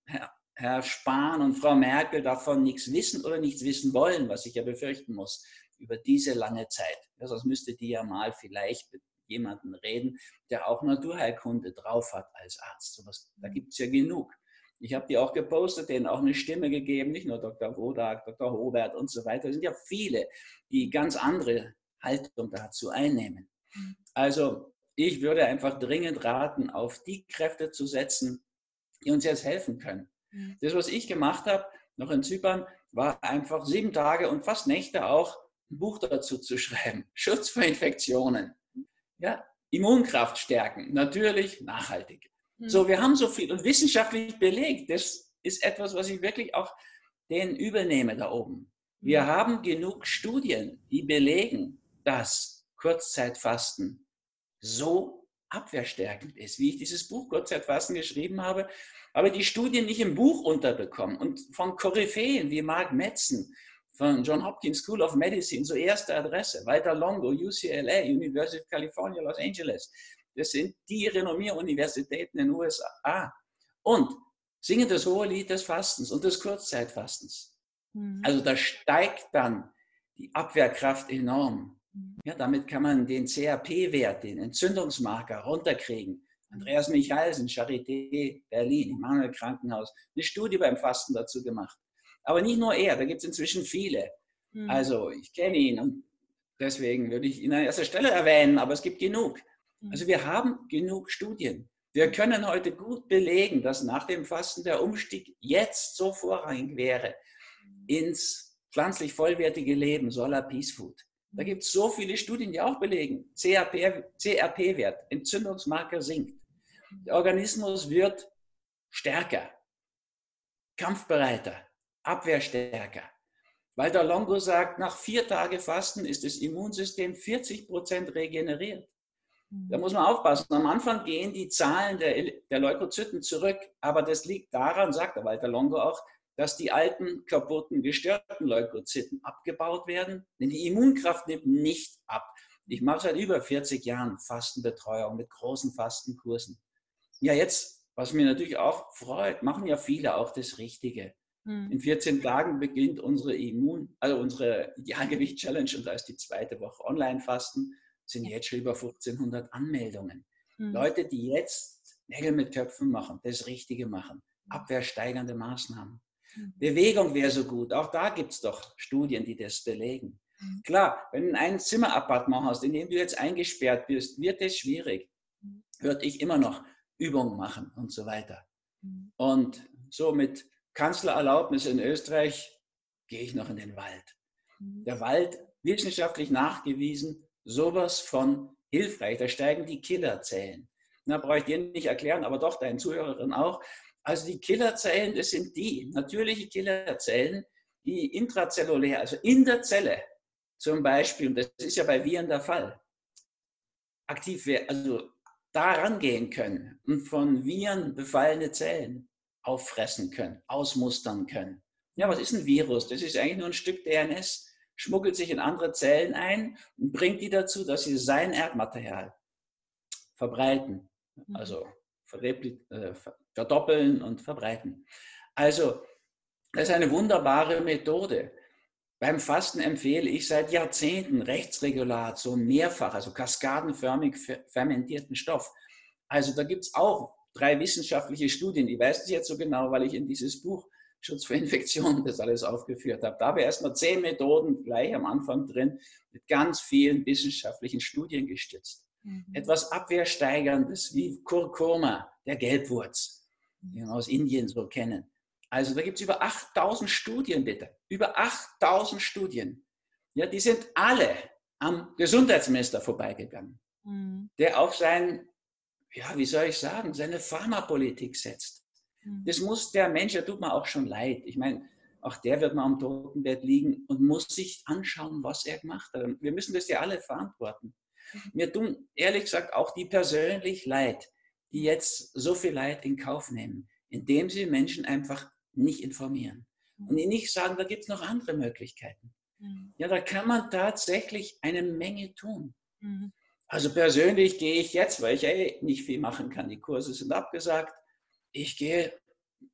[0.55, 4.63] Herr Spahn und Frau Merkel davon nichts wissen oder nichts wissen wollen, was ich ja
[4.63, 5.43] befürchten muss,
[5.79, 6.97] über diese lange Zeit.
[7.19, 8.91] Ja, sonst müsste die ja mal vielleicht
[9.23, 10.17] mit jemandem reden,
[10.49, 12.95] der auch Naturheilkunde drauf hat als Arzt.
[12.95, 14.31] So was, da gibt es ja genug.
[14.79, 17.75] Ich habe die auch gepostet, denen auch eine Stimme gegeben, nicht nur Dr.
[17.77, 18.51] Wodak, Dr.
[18.51, 19.47] Hobert und so weiter.
[19.49, 20.27] Es sind ja viele,
[20.71, 23.49] die ganz andere Haltung dazu einnehmen.
[23.73, 23.95] Mhm.
[24.13, 28.45] Also ich würde einfach dringend raten, auf die Kräfte zu setzen,
[29.03, 30.09] die uns jetzt helfen können.
[30.31, 30.57] Mhm.
[30.61, 35.05] Das, was ich gemacht habe, noch in Zypern, war einfach sieben Tage und fast Nächte
[35.05, 35.37] auch
[35.71, 37.05] ein Buch dazu zu schreiben.
[37.13, 38.53] Schutz vor Infektionen.
[39.23, 40.93] Ja, Immunkraft stärken.
[40.93, 42.29] Natürlich nachhaltig.
[42.57, 42.69] Mhm.
[42.69, 44.89] So, wir haben so viel und wissenschaftlich belegt.
[44.89, 46.75] Das ist etwas, was ich wirklich auch
[47.29, 48.69] denen übernehme da oben.
[48.99, 49.27] Wir mhm.
[49.27, 54.05] haben genug Studien, die belegen, dass Kurzzeitfasten
[54.59, 58.67] so abwehrstärkend ist, wie ich dieses Buch Kurzzeitfasten geschrieben habe
[59.13, 63.55] aber die Studien nicht im Buch unterbekommen und von Koryphäen wie Mark Metzen,
[63.95, 69.21] von John Hopkins School of Medicine, so erste Adresse, Walter Longo, UCLA, University of California,
[69.21, 69.91] Los Angeles.
[70.35, 73.31] Das sind die Renommier-Universitäten in den USA.
[73.83, 74.11] Und
[74.59, 77.55] singen das hohe Lied des Fastens und des Kurzzeitfastens.
[77.93, 78.21] Mhm.
[78.23, 79.71] Also da steigt dann
[80.17, 81.79] die Abwehrkraft enorm.
[81.93, 82.17] Mhm.
[82.25, 86.25] Ja, damit kann man den CRP-Wert, den Entzündungsmarker runterkriegen.
[86.49, 91.77] Andreas Michalsen, Charité Berlin, Immanuel Krankenhaus, eine Studie beim Fasten dazu gemacht.
[92.23, 94.11] Aber nicht nur er, da gibt es inzwischen viele.
[94.51, 94.69] Mhm.
[94.69, 96.03] Also ich kenne ihn und
[96.59, 99.39] deswegen würde ich ihn an erster Stelle erwähnen, aber es gibt genug.
[99.81, 99.91] Mhm.
[99.91, 101.69] Also wir haben genug Studien.
[101.95, 107.15] Wir können heute gut belegen, dass nach dem Fasten der Umstieg jetzt so vorrangig wäre
[107.61, 107.83] hm.
[107.85, 110.99] ins pflanzlich vollwertige Leben, Solar Peace Food.
[111.31, 111.45] Da hm.
[111.45, 116.33] gibt es so viele Studien, die auch belegen, CRP-Wert, Entzündungsmarker sinkt.
[117.05, 118.27] Der Organismus wird
[118.89, 119.51] stärker,
[120.77, 121.63] kampfbereiter,
[122.03, 123.03] abwehrstärker.
[123.75, 128.87] Walter Longo sagt, nach vier Tagen Fasten ist das Immunsystem 40 Prozent regeneriert.
[129.69, 130.51] Da muss man aufpassen.
[130.51, 135.25] Am Anfang gehen die Zahlen der, der Leukozyten zurück, aber das liegt daran, sagt der
[135.25, 136.03] Walter Longo auch,
[136.35, 142.27] dass die alten, kaputten, gestörten Leukozyten abgebaut werden, denn die Immunkraft nimmt nicht ab.
[142.65, 146.59] Ich mache seit über 40 Jahren Fastenbetreuung mit großen Fastenkursen.
[147.19, 151.13] Ja, jetzt, was mir natürlich auch freut, machen ja viele auch das Richtige.
[151.45, 151.71] Mhm.
[151.71, 156.83] In 14 Tagen beginnt unsere Immun, also unsere Idealgewicht-Challenge und da ist die zweite Woche
[156.85, 157.73] Online-Fasten,
[158.05, 160.25] sind jetzt schon über 1500 Anmeldungen.
[160.57, 160.73] Mhm.
[160.73, 164.51] Leute, die jetzt Nägel mit Köpfen machen, das Richtige machen, hm.
[164.51, 166.01] abwehrsteigernde Maßnahmen.
[166.35, 166.53] Mhm.
[166.57, 167.71] Bewegung wäre so gut.
[167.73, 170.19] Auch da gibt es doch Studien, die das belegen.
[170.39, 170.61] Mhm.
[170.63, 175.09] Klar, wenn du ein Zimmerappartement hast, in dem du jetzt eingesperrt bist, wird es schwierig.
[175.79, 176.63] Würde ich immer noch
[176.97, 178.45] Übungen machen und so weiter.
[179.17, 182.59] Und so mit Kanzlererlaubnis in Österreich
[183.07, 184.03] gehe ich noch in den Wald.
[184.59, 184.83] Mhm.
[184.85, 189.17] Der Wald, wissenschaftlich nachgewiesen, sowas von hilfreich.
[189.17, 190.67] Da steigen die Killerzellen.
[191.05, 193.61] Na, brauche ich dir nicht erklären, aber doch deinen Zuhörerinnen auch.
[194.03, 197.45] Also die Killerzellen, das sind die natürliche Killerzellen,
[197.85, 200.03] die intrazellulär, also in der Zelle
[200.57, 202.79] zum Beispiel, und das ist ja bei Viren der Fall,
[204.07, 205.09] aktiv werden, also
[205.51, 209.09] da rangehen können und von Viren befallene Zellen
[209.43, 211.61] auffressen können, ausmustern können.
[211.95, 212.87] Ja, was ist ein Virus?
[212.87, 217.21] Das ist eigentlich nur ein Stück DNS, schmuggelt sich in andere Zellen ein und bringt
[217.21, 219.13] die dazu, dass sie sein Erdmaterial
[220.15, 221.35] verbreiten, mhm.
[221.35, 221.67] also
[222.11, 222.93] äh,
[223.33, 224.85] verdoppeln und verbreiten.
[225.35, 225.83] Also,
[226.53, 228.31] das ist eine wunderbare Methode.
[228.99, 234.15] Beim Fasten empfehle ich seit Jahrzehnten Rechtsregulat, so mehrfach, also kaskadenförmig
[234.47, 235.51] fermentierten Stoff.
[236.07, 238.67] Also da gibt es auch drei wissenschaftliche Studien.
[238.67, 240.67] Ich weiß es jetzt so genau, weil ich in dieses Buch
[241.01, 243.17] Schutz vor Infektionen das alles aufgeführt habe.
[243.19, 245.79] Da habe ich erstmal zehn Methoden gleich am Anfang drin,
[246.11, 248.85] mit ganz vielen wissenschaftlichen Studien gestützt.
[249.03, 249.25] Mhm.
[249.33, 253.29] Etwas Abwehrsteigerndes wie Kurkuma, der Gelbwurz,
[253.61, 255.11] den wir aus Indien so kennen.
[255.49, 257.69] Also da gibt es über 8000 Studien, bitte.
[257.89, 259.65] Über 8000 Studien.
[260.15, 261.15] Ja, die sind alle
[261.59, 264.29] am Gesundheitsminister vorbeigegangen, mhm.
[264.37, 265.27] der auf sein,
[265.93, 268.63] ja, wie soll ich sagen, seine Pharmapolitik setzt.
[269.03, 269.23] Mhm.
[269.25, 271.21] Das muss der Mensch, der tut mir auch schon leid.
[271.25, 271.69] Ich meine,
[272.01, 276.05] auch der wird mal am Totenbett liegen und muss sich anschauen, was er gemacht hat.
[276.19, 277.73] Wir müssen das ja alle verantworten.
[278.13, 278.31] Mhm.
[278.33, 281.09] Mir tun ehrlich gesagt auch die persönlich leid,
[281.51, 286.47] die jetzt so viel Leid in Kauf nehmen, indem sie Menschen einfach nicht informieren.
[286.89, 289.13] Und ihnen nicht sagen, da gibt es noch andere Möglichkeiten.
[289.39, 289.73] Mhm.
[289.77, 292.55] Ja, da kann man tatsächlich eine Menge tun.
[293.53, 297.11] Also persönlich gehe ich jetzt, weil ich ey, nicht viel machen kann, die Kurse sind
[297.11, 297.71] abgesagt,
[298.31, 298.91] ich gehe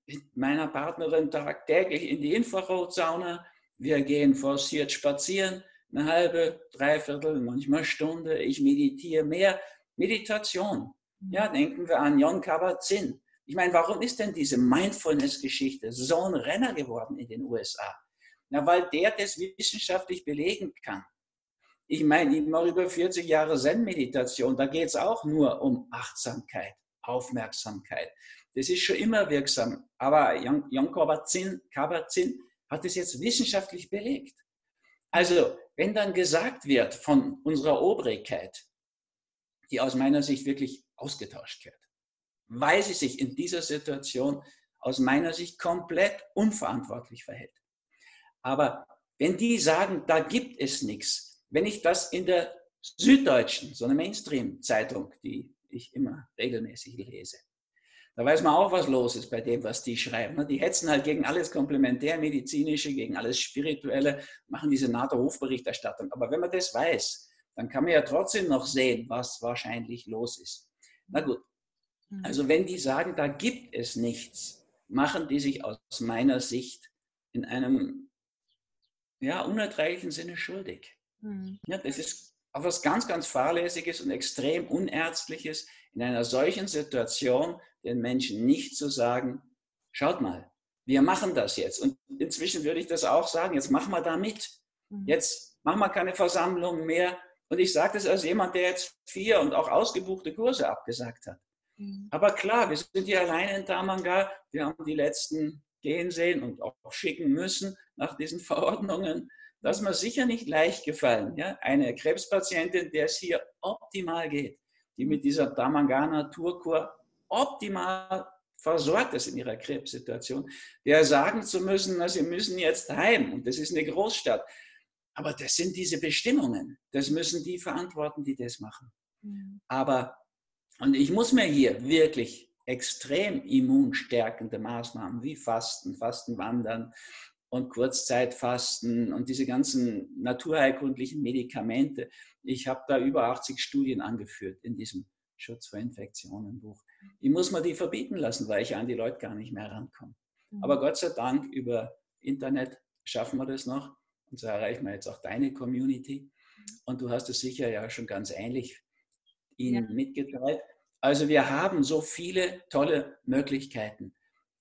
[0.05, 3.45] mit meiner Partnerin tagtäglich in die Infrarotsauna.
[3.77, 8.41] Wir gehen forciert spazieren, eine halbe, dreiviertel, manchmal Stunde.
[8.41, 9.59] Ich meditiere mehr.
[9.97, 10.93] Meditation.
[11.29, 11.53] Ja, mhm.
[11.53, 13.19] denken wir an Jon Kabat-Zinn.
[13.47, 17.93] Ich meine, warum ist denn diese Mindfulness-Geschichte so ein Renner geworden in den USA?
[18.49, 21.03] Na, weil der das wissenschaftlich belegen kann.
[21.91, 26.75] Ich meine, ich mache über 40 Jahre Zen-Meditation, da geht es auch nur um Achtsamkeit,
[27.01, 28.13] Aufmerksamkeit.
[28.53, 29.89] Das ist schon immer wirksam.
[29.97, 31.61] Aber Jon Kabat-Zinn
[32.69, 34.39] hat es jetzt wissenschaftlich belegt.
[35.09, 38.55] Also, wenn dann gesagt wird von unserer Obrigkeit,
[39.71, 41.79] die aus meiner Sicht wirklich ausgetauscht wird,
[42.49, 44.43] weil sie sich in dieser Situation
[44.77, 47.57] aus meiner Sicht komplett unverantwortlich verhält.
[48.43, 48.85] Aber
[49.17, 53.95] wenn die sagen, da gibt es nichts, wenn ich das in der Süddeutschen, so eine
[53.95, 57.37] Mainstream-Zeitung, die ich immer regelmäßig lese,
[58.15, 60.45] da weiß man auch, was los ist bei dem, was die schreiben.
[60.47, 66.11] Die hetzen halt gegen alles Komplementärmedizinische, gegen alles Spirituelle, machen diese NATO-Hofberichterstattung.
[66.11, 70.37] Aber wenn man das weiß, dann kann man ja trotzdem noch sehen, was wahrscheinlich los
[70.37, 70.69] ist.
[71.07, 71.39] Na gut,
[72.09, 72.25] Mhm.
[72.25, 76.91] Also wenn die sagen, da gibt es nichts, machen die sich aus meiner Sicht
[77.31, 78.09] in einem
[79.19, 80.97] ja, unerträglichen Sinne schuldig.
[81.21, 81.59] Mhm.
[81.67, 87.59] Ja, das ist auch was ganz, ganz Fahrlässiges und extrem Unärztliches, in einer solchen Situation
[87.83, 89.41] den Menschen nicht zu sagen,
[89.91, 90.51] schaut mal,
[90.85, 91.79] wir machen das jetzt.
[91.79, 94.49] Und inzwischen würde ich das auch sagen, jetzt machen wir da mit.
[94.89, 95.05] Mhm.
[95.07, 97.17] Jetzt machen wir keine Versammlung mehr.
[97.49, 101.39] Und ich sage das als jemand, der jetzt vier und auch ausgebuchte Kurse abgesagt hat.
[101.77, 102.07] Mhm.
[102.11, 104.31] Aber klar, wir sind hier alleine in Tamanga.
[104.51, 109.29] Wir haben die letzten gehen sehen und auch schicken müssen nach diesen Verordnungen.
[109.61, 111.35] Das ist mir sicher nicht leicht gefallen.
[111.37, 111.57] Ja?
[111.61, 114.59] Eine Krebspatientin, der es hier optimal geht,
[114.97, 116.93] die mit dieser Tamanga Naturkur
[117.27, 118.25] optimal
[118.57, 120.49] versorgt ist in ihrer Krebssituation,
[120.85, 124.43] der sagen zu müssen, na, sie müssen jetzt heim und das ist eine Großstadt.
[125.13, 126.77] Aber das sind diese Bestimmungen.
[126.91, 128.91] Das müssen die verantworten, die das machen.
[129.21, 129.61] Mhm.
[129.67, 130.15] Aber
[130.79, 136.93] und ich muss mir hier wirklich extrem immunstärkende Maßnahmen wie Fasten, Fastenwandern
[137.49, 142.09] und Kurzzeitfasten und diese ganzen naturheilkundlichen Medikamente.
[142.43, 146.83] Ich habe da über 80 Studien angeführt in diesem Schutz vor Infektionen Buch.
[147.19, 150.13] Ich muss mir die verbieten lassen, weil ich an die Leute gar nicht mehr rankomme.
[150.51, 150.63] Mhm.
[150.63, 153.95] Aber Gott sei Dank über Internet schaffen wir das noch.
[154.29, 156.29] Und so erreichen wir jetzt auch deine Community.
[156.85, 158.79] Und du hast es sicher ja schon ganz ähnlich
[159.57, 159.93] ihnen ja.
[159.93, 160.61] mitgeteilt.
[161.01, 164.13] Also wir haben so viele tolle Möglichkeiten.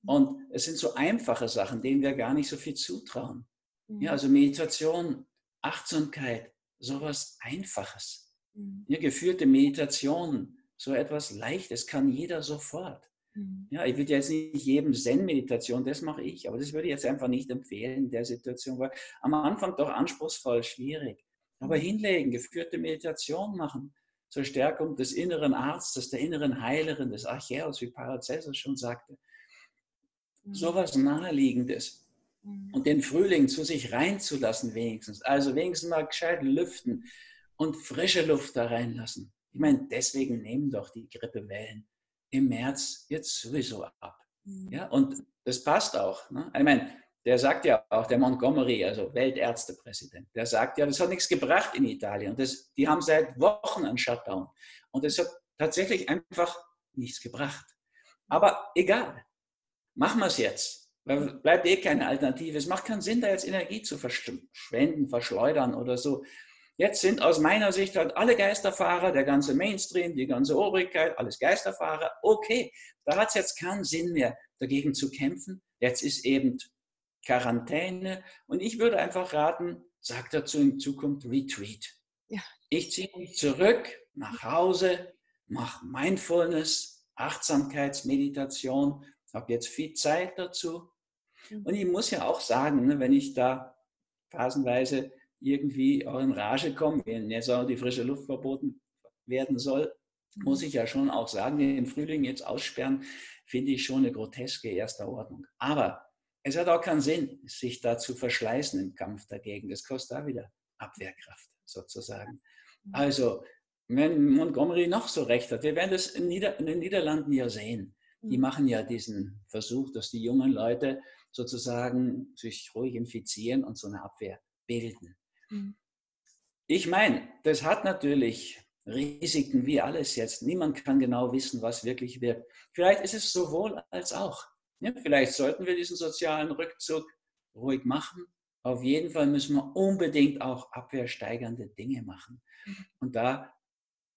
[0.08, 3.46] Und es sind so einfache Sachen, denen wir gar nicht so viel zutrauen.
[3.88, 4.00] Mhm.
[4.00, 5.26] Ja, also Meditation,
[5.60, 8.34] Achtsamkeit, sowas Einfaches.
[8.54, 8.86] Mhm.
[8.88, 13.04] Ja, geführte Meditation, so etwas Leichtes kann jeder sofort.
[13.34, 13.68] Mhm.
[13.70, 17.04] Ja, ich würde jetzt nicht jedem Zen-Meditation, das mache ich, aber das würde ich jetzt
[17.04, 21.22] einfach nicht empfehlen in der Situation, weil am Anfang doch anspruchsvoll, schwierig.
[21.58, 21.82] Aber mhm.
[21.82, 23.92] hinlegen, geführte Meditation machen,
[24.30, 29.18] zur Stärkung des inneren Arztes, der inneren Heilerin, des Archäus, wie Paracelsus schon sagte.
[30.44, 30.54] Mhm.
[30.54, 32.04] So was Naheliegendes.
[32.72, 35.22] Und den Frühling zu sich reinzulassen, wenigstens.
[35.22, 37.04] Also wenigstens mal gescheit lüften
[37.56, 39.32] und frische Luft da reinlassen.
[39.52, 41.86] Ich meine, deswegen nehmen doch die Grippewellen
[42.30, 44.18] im März jetzt sowieso ab.
[44.44, 44.68] Mhm.
[44.70, 46.30] Ja, und das passt auch.
[46.30, 46.50] Ne?
[46.56, 51.10] Ich meine, der sagt ja auch, der Montgomery, also Weltärztepräsident, der sagt ja, das hat
[51.10, 52.30] nichts gebracht in Italien.
[52.30, 54.48] Und das, die haben seit Wochen einen Shutdown.
[54.90, 56.56] Und das hat tatsächlich einfach
[56.94, 57.66] nichts gebracht.
[58.28, 59.24] Aber egal,
[59.98, 60.90] machen wir es jetzt.
[61.04, 62.56] Weil bleibt eh keine Alternative.
[62.56, 66.24] Es macht keinen Sinn, da jetzt Energie zu verschwenden, verschleudern oder so.
[66.76, 71.38] Jetzt sind aus meiner Sicht halt alle Geisterfahrer, der ganze Mainstream, die ganze Obrigkeit, alles
[71.40, 72.12] Geisterfahrer.
[72.22, 72.72] Okay,
[73.04, 75.60] da hat es jetzt keinen Sinn mehr, dagegen zu kämpfen.
[75.80, 76.56] Jetzt ist eben
[77.26, 78.22] Quarantäne.
[78.46, 81.84] Und ich würde einfach raten, sag dazu in Zukunft Retreat.
[82.28, 82.42] Ja.
[82.68, 85.12] Ich ziehe mich zurück nach Hause,
[85.46, 90.90] mache Mindfulness, Achtsamkeitsmeditation, habe jetzt viel Zeit dazu.
[91.50, 91.62] Mhm.
[91.64, 93.76] Und ich muss ja auch sagen, ne, wenn ich da
[94.30, 98.80] phasenweise irgendwie auch in Rage kommen, wenn jetzt auch die frische Luft verboten
[99.26, 99.94] werden soll,
[100.36, 103.04] muss ich ja schon auch sagen, den Frühling jetzt aussperren,
[103.46, 105.46] finde ich schon eine groteske erster Ordnung.
[105.58, 106.04] Aber
[106.42, 109.68] es hat auch keinen Sinn, sich da zu verschleißen im Kampf dagegen.
[109.68, 112.40] Das kostet da wieder Abwehrkraft sozusagen.
[112.92, 113.44] Also,
[113.88, 117.48] wenn Montgomery noch so recht hat, wir werden das in, Nieder in den Niederlanden ja
[117.48, 117.96] sehen.
[118.22, 118.42] Die mhm.
[118.42, 121.00] machen ja diesen Versuch, dass die jungen Leute
[121.30, 125.16] sozusagen sich ruhig infizieren und so eine Abwehr bilden.
[125.50, 125.76] Mhm.
[126.66, 130.42] Ich meine, das hat natürlich Risiken wie alles jetzt.
[130.42, 132.50] Niemand kann genau wissen, was wirklich wirkt.
[132.72, 134.46] Vielleicht ist es sowohl als auch.
[134.80, 137.04] Ja, vielleicht sollten wir diesen sozialen Rückzug
[137.54, 138.26] ruhig machen.
[138.62, 142.42] Auf jeden Fall müssen wir unbedingt auch abwehrsteigernde Dinge machen.
[142.66, 142.86] Mhm.
[143.00, 143.54] Und da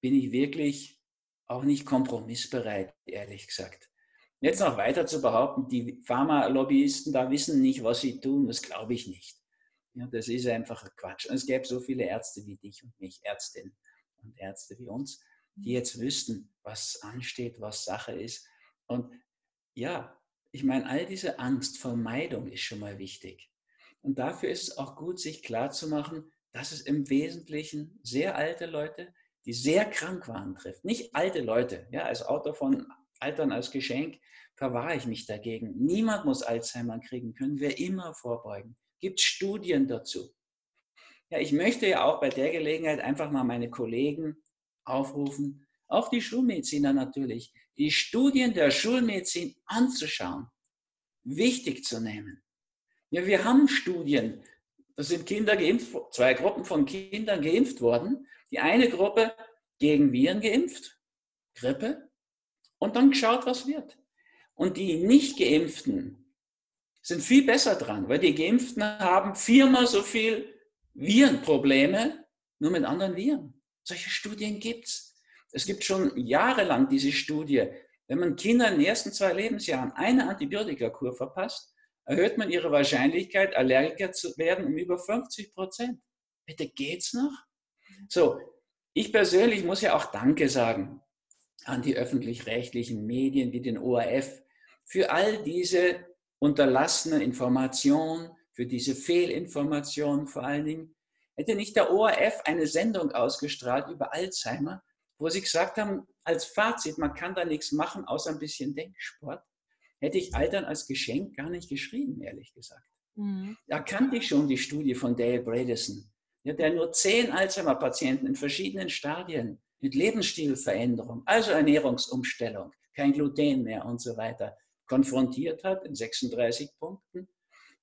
[0.01, 0.99] bin ich wirklich
[1.47, 3.90] auch nicht kompromissbereit, ehrlich gesagt.
[4.41, 8.95] Jetzt noch weiter zu behaupten, die Pharmalobbyisten da wissen nicht, was sie tun, das glaube
[8.95, 9.38] ich nicht.
[9.93, 11.27] Ja, das ist einfach Quatsch.
[11.27, 13.77] Und es gäbe so viele Ärzte wie dich und mich, Ärztinnen
[14.23, 15.21] und Ärzte wie uns,
[15.54, 18.47] die jetzt wüssten, was ansteht, was Sache ist.
[18.88, 19.13] Und
[19.75, 20.19] ja,
[20.51, 23.51] ich meine, all diese Angstvermeidung ist schon mal wichtig.
[24.01, 29.13] Und dafür ist es auch gut, sich klarzumachen, dass es im Wesentlichen sehr alte Leute,
[29.45, 30.84] die sehr krank waren, trifft.
[30.84, 31.88] Nicht alte Leute.
[31.91, 32.88] Ja, als Autor von
[33.21, 34.19] Altern als Geschenk
[34.55, 35.73] verwahre ich mich dagegen.
[35.77, 40.34] Niemand muss Alzheimer kriegen, können wir immer vorbeugen gibt Studien dazu.
[41.29, 44.38] Ja, ich möchte ja auch bei der Gelegenheit einfach mal meine Kollegen
[44.86, 50.47] aufrufen, auch die Schulmediziner natürlich, die Studien der Schulmedizin anzuschauen,
[51.23, 52.41] wichtig zu nehmen.
[53.10, 54.43] Ja, wir haben Studien,
[54.95, 58.27] da sind Kinder geimpft, zwei Gruppen von Kindern geimpft worden.
[58.51, 59.34] Die eine Gruppe
[59.79, 60.99] gegen Viren geimpft,
[61.55, 62.10] Grippe,
[62.82, 63.98] und dann geschaut, was wird.
[64.56, 66.17] Und die nicht geimpften
[67.04, 70.54] sind viel besser dran, weil die Geimpften haben viermal so viel
[70.94, 72.26] Virenprobleme,
[72.60, 73.60] nur mit anderen Viren.
[73.84, 75.20] Solche Studien gibt es.
[75.52, 77.67] Es gibt schon jahrelang diese Studie.
[78.08, 81.74] Wenn man Kindern in den ersten zwei Lebensjahren eine Antibiotikakur verpasst,
[82.06, 86.00] erhöht man ihre Wahrscheinlichkeit, Allergiker zu werden, um über 50 Prozent.
[86.46, 87.32] Bitte geht's noch?
[88.10, 88.39] So,
[88.94, 91.00] ich persönlich muss ja auch Danke sagen
[91.65, 94.41] an die öffentlich-rechtlichen Medien wie den ORF
[94.84, 96.06] für all diese
[96.39, 100.95] unterlassene Information, für diese Fehlinformation vor allen Dingen.
[101.38, 104.84] Hätte nicht der ORF eine Sendung ausgestrahlt über Alzheimer,
[105.17, 109.43] wo sie gesagt haben, als Fazit, man kann da nichts machen, außer ein bisschen Denksport,
[110.00, 112.86] hätte ich Altern als Geschenk gar nicht geschrieben, ehrlich gesagt.
[113.15, 113.58] Mhm.
[113.67, 116.12] Da kannte ich schon die Studie von Dale Bredesen,
[116.43, 124.00] der nur zehn Alzheimer-Patienten in verschiedenen Stadien mit Lebensstilveränderung, also Ernährungsumstellung, kein Gluten mehr und
[124.00, 124.56] so weiter,
[124.88, 127.28] konfrontiert hat in 36 Punkten.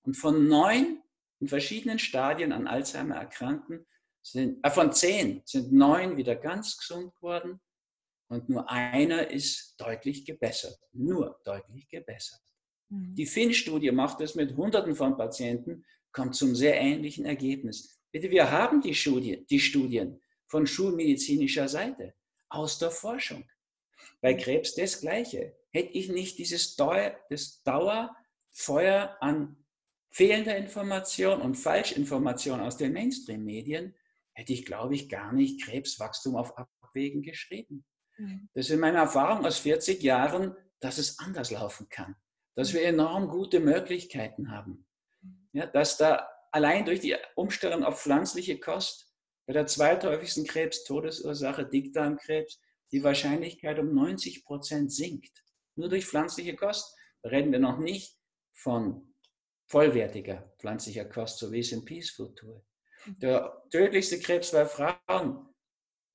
[0.03, 1.03] Und von neun
[1.41, 3.87] in verschiedenen Stadien an Alzheimer erkrankten,
[4.23, 7.61] sind, äh, von zehn sind neun wieder ganz gesund geworden
[8.29, 10.79] und nur einer ist deutlich gebessert.
[10.93, 12.41] Nur deutlich gebessert.
[12.89, 13.15] Mhm.
[13.15, 18.01] Die FIN-Studie macht das mit Hunderten von Patienten, kommt zum sehr ähnlichen Ergebnis.
[18.11, 22.15] Bitte, wir haben die, Studie, die Studien von schulmedizinischer Seite
[22.49, 23.49] aus der Forschung.
[24.21, 25.57] Bei Krebs das Gleiche.
[25.71, 29.65] Hätte ich nicht dieses Dauer, das Dauerfeuer an
[30.11, 33.95] fehlender Information und Falschinformation aus den Mainstream-Medien,
[34.33, 37.85] hätte ich, glaube ich, gar nicht Krebswachstum auf Abwägen geschrieben.
[38.17, 38.49] Mhm.
[38.55, 42.17] Das ist meine Erfahrung aus 40 Jahren, dass es anders laufen kann,
[42.55, 44.87] dass wir enorm gute Möglichkeiten haben,
[45.21, 45.49] mhm.
[45.53, 49.08] ja, dass da allein durch die Umstellung auf pflanzliche Kost
[49.49, 52.61] bei der zweithäufigsten Krebs-Todesursache Dickdarmkrebs
[52.93, 55.43] die Wahrscheinlichkeit um 90 Prozent sinkt.
[55.75, 56.95] Nur durch pflanzliche Kost.
[57.23, 58.19] Da reden wir noch nicht
[58.53, 59.15] von
[59.65, 62.63] vollwertiger pflanzlicher Kost, so wie es in Peace Food tue.
[63.07, 63.19] Mhm.
[63.21, 65.49] Der tödlichste Krebs bei Frauen,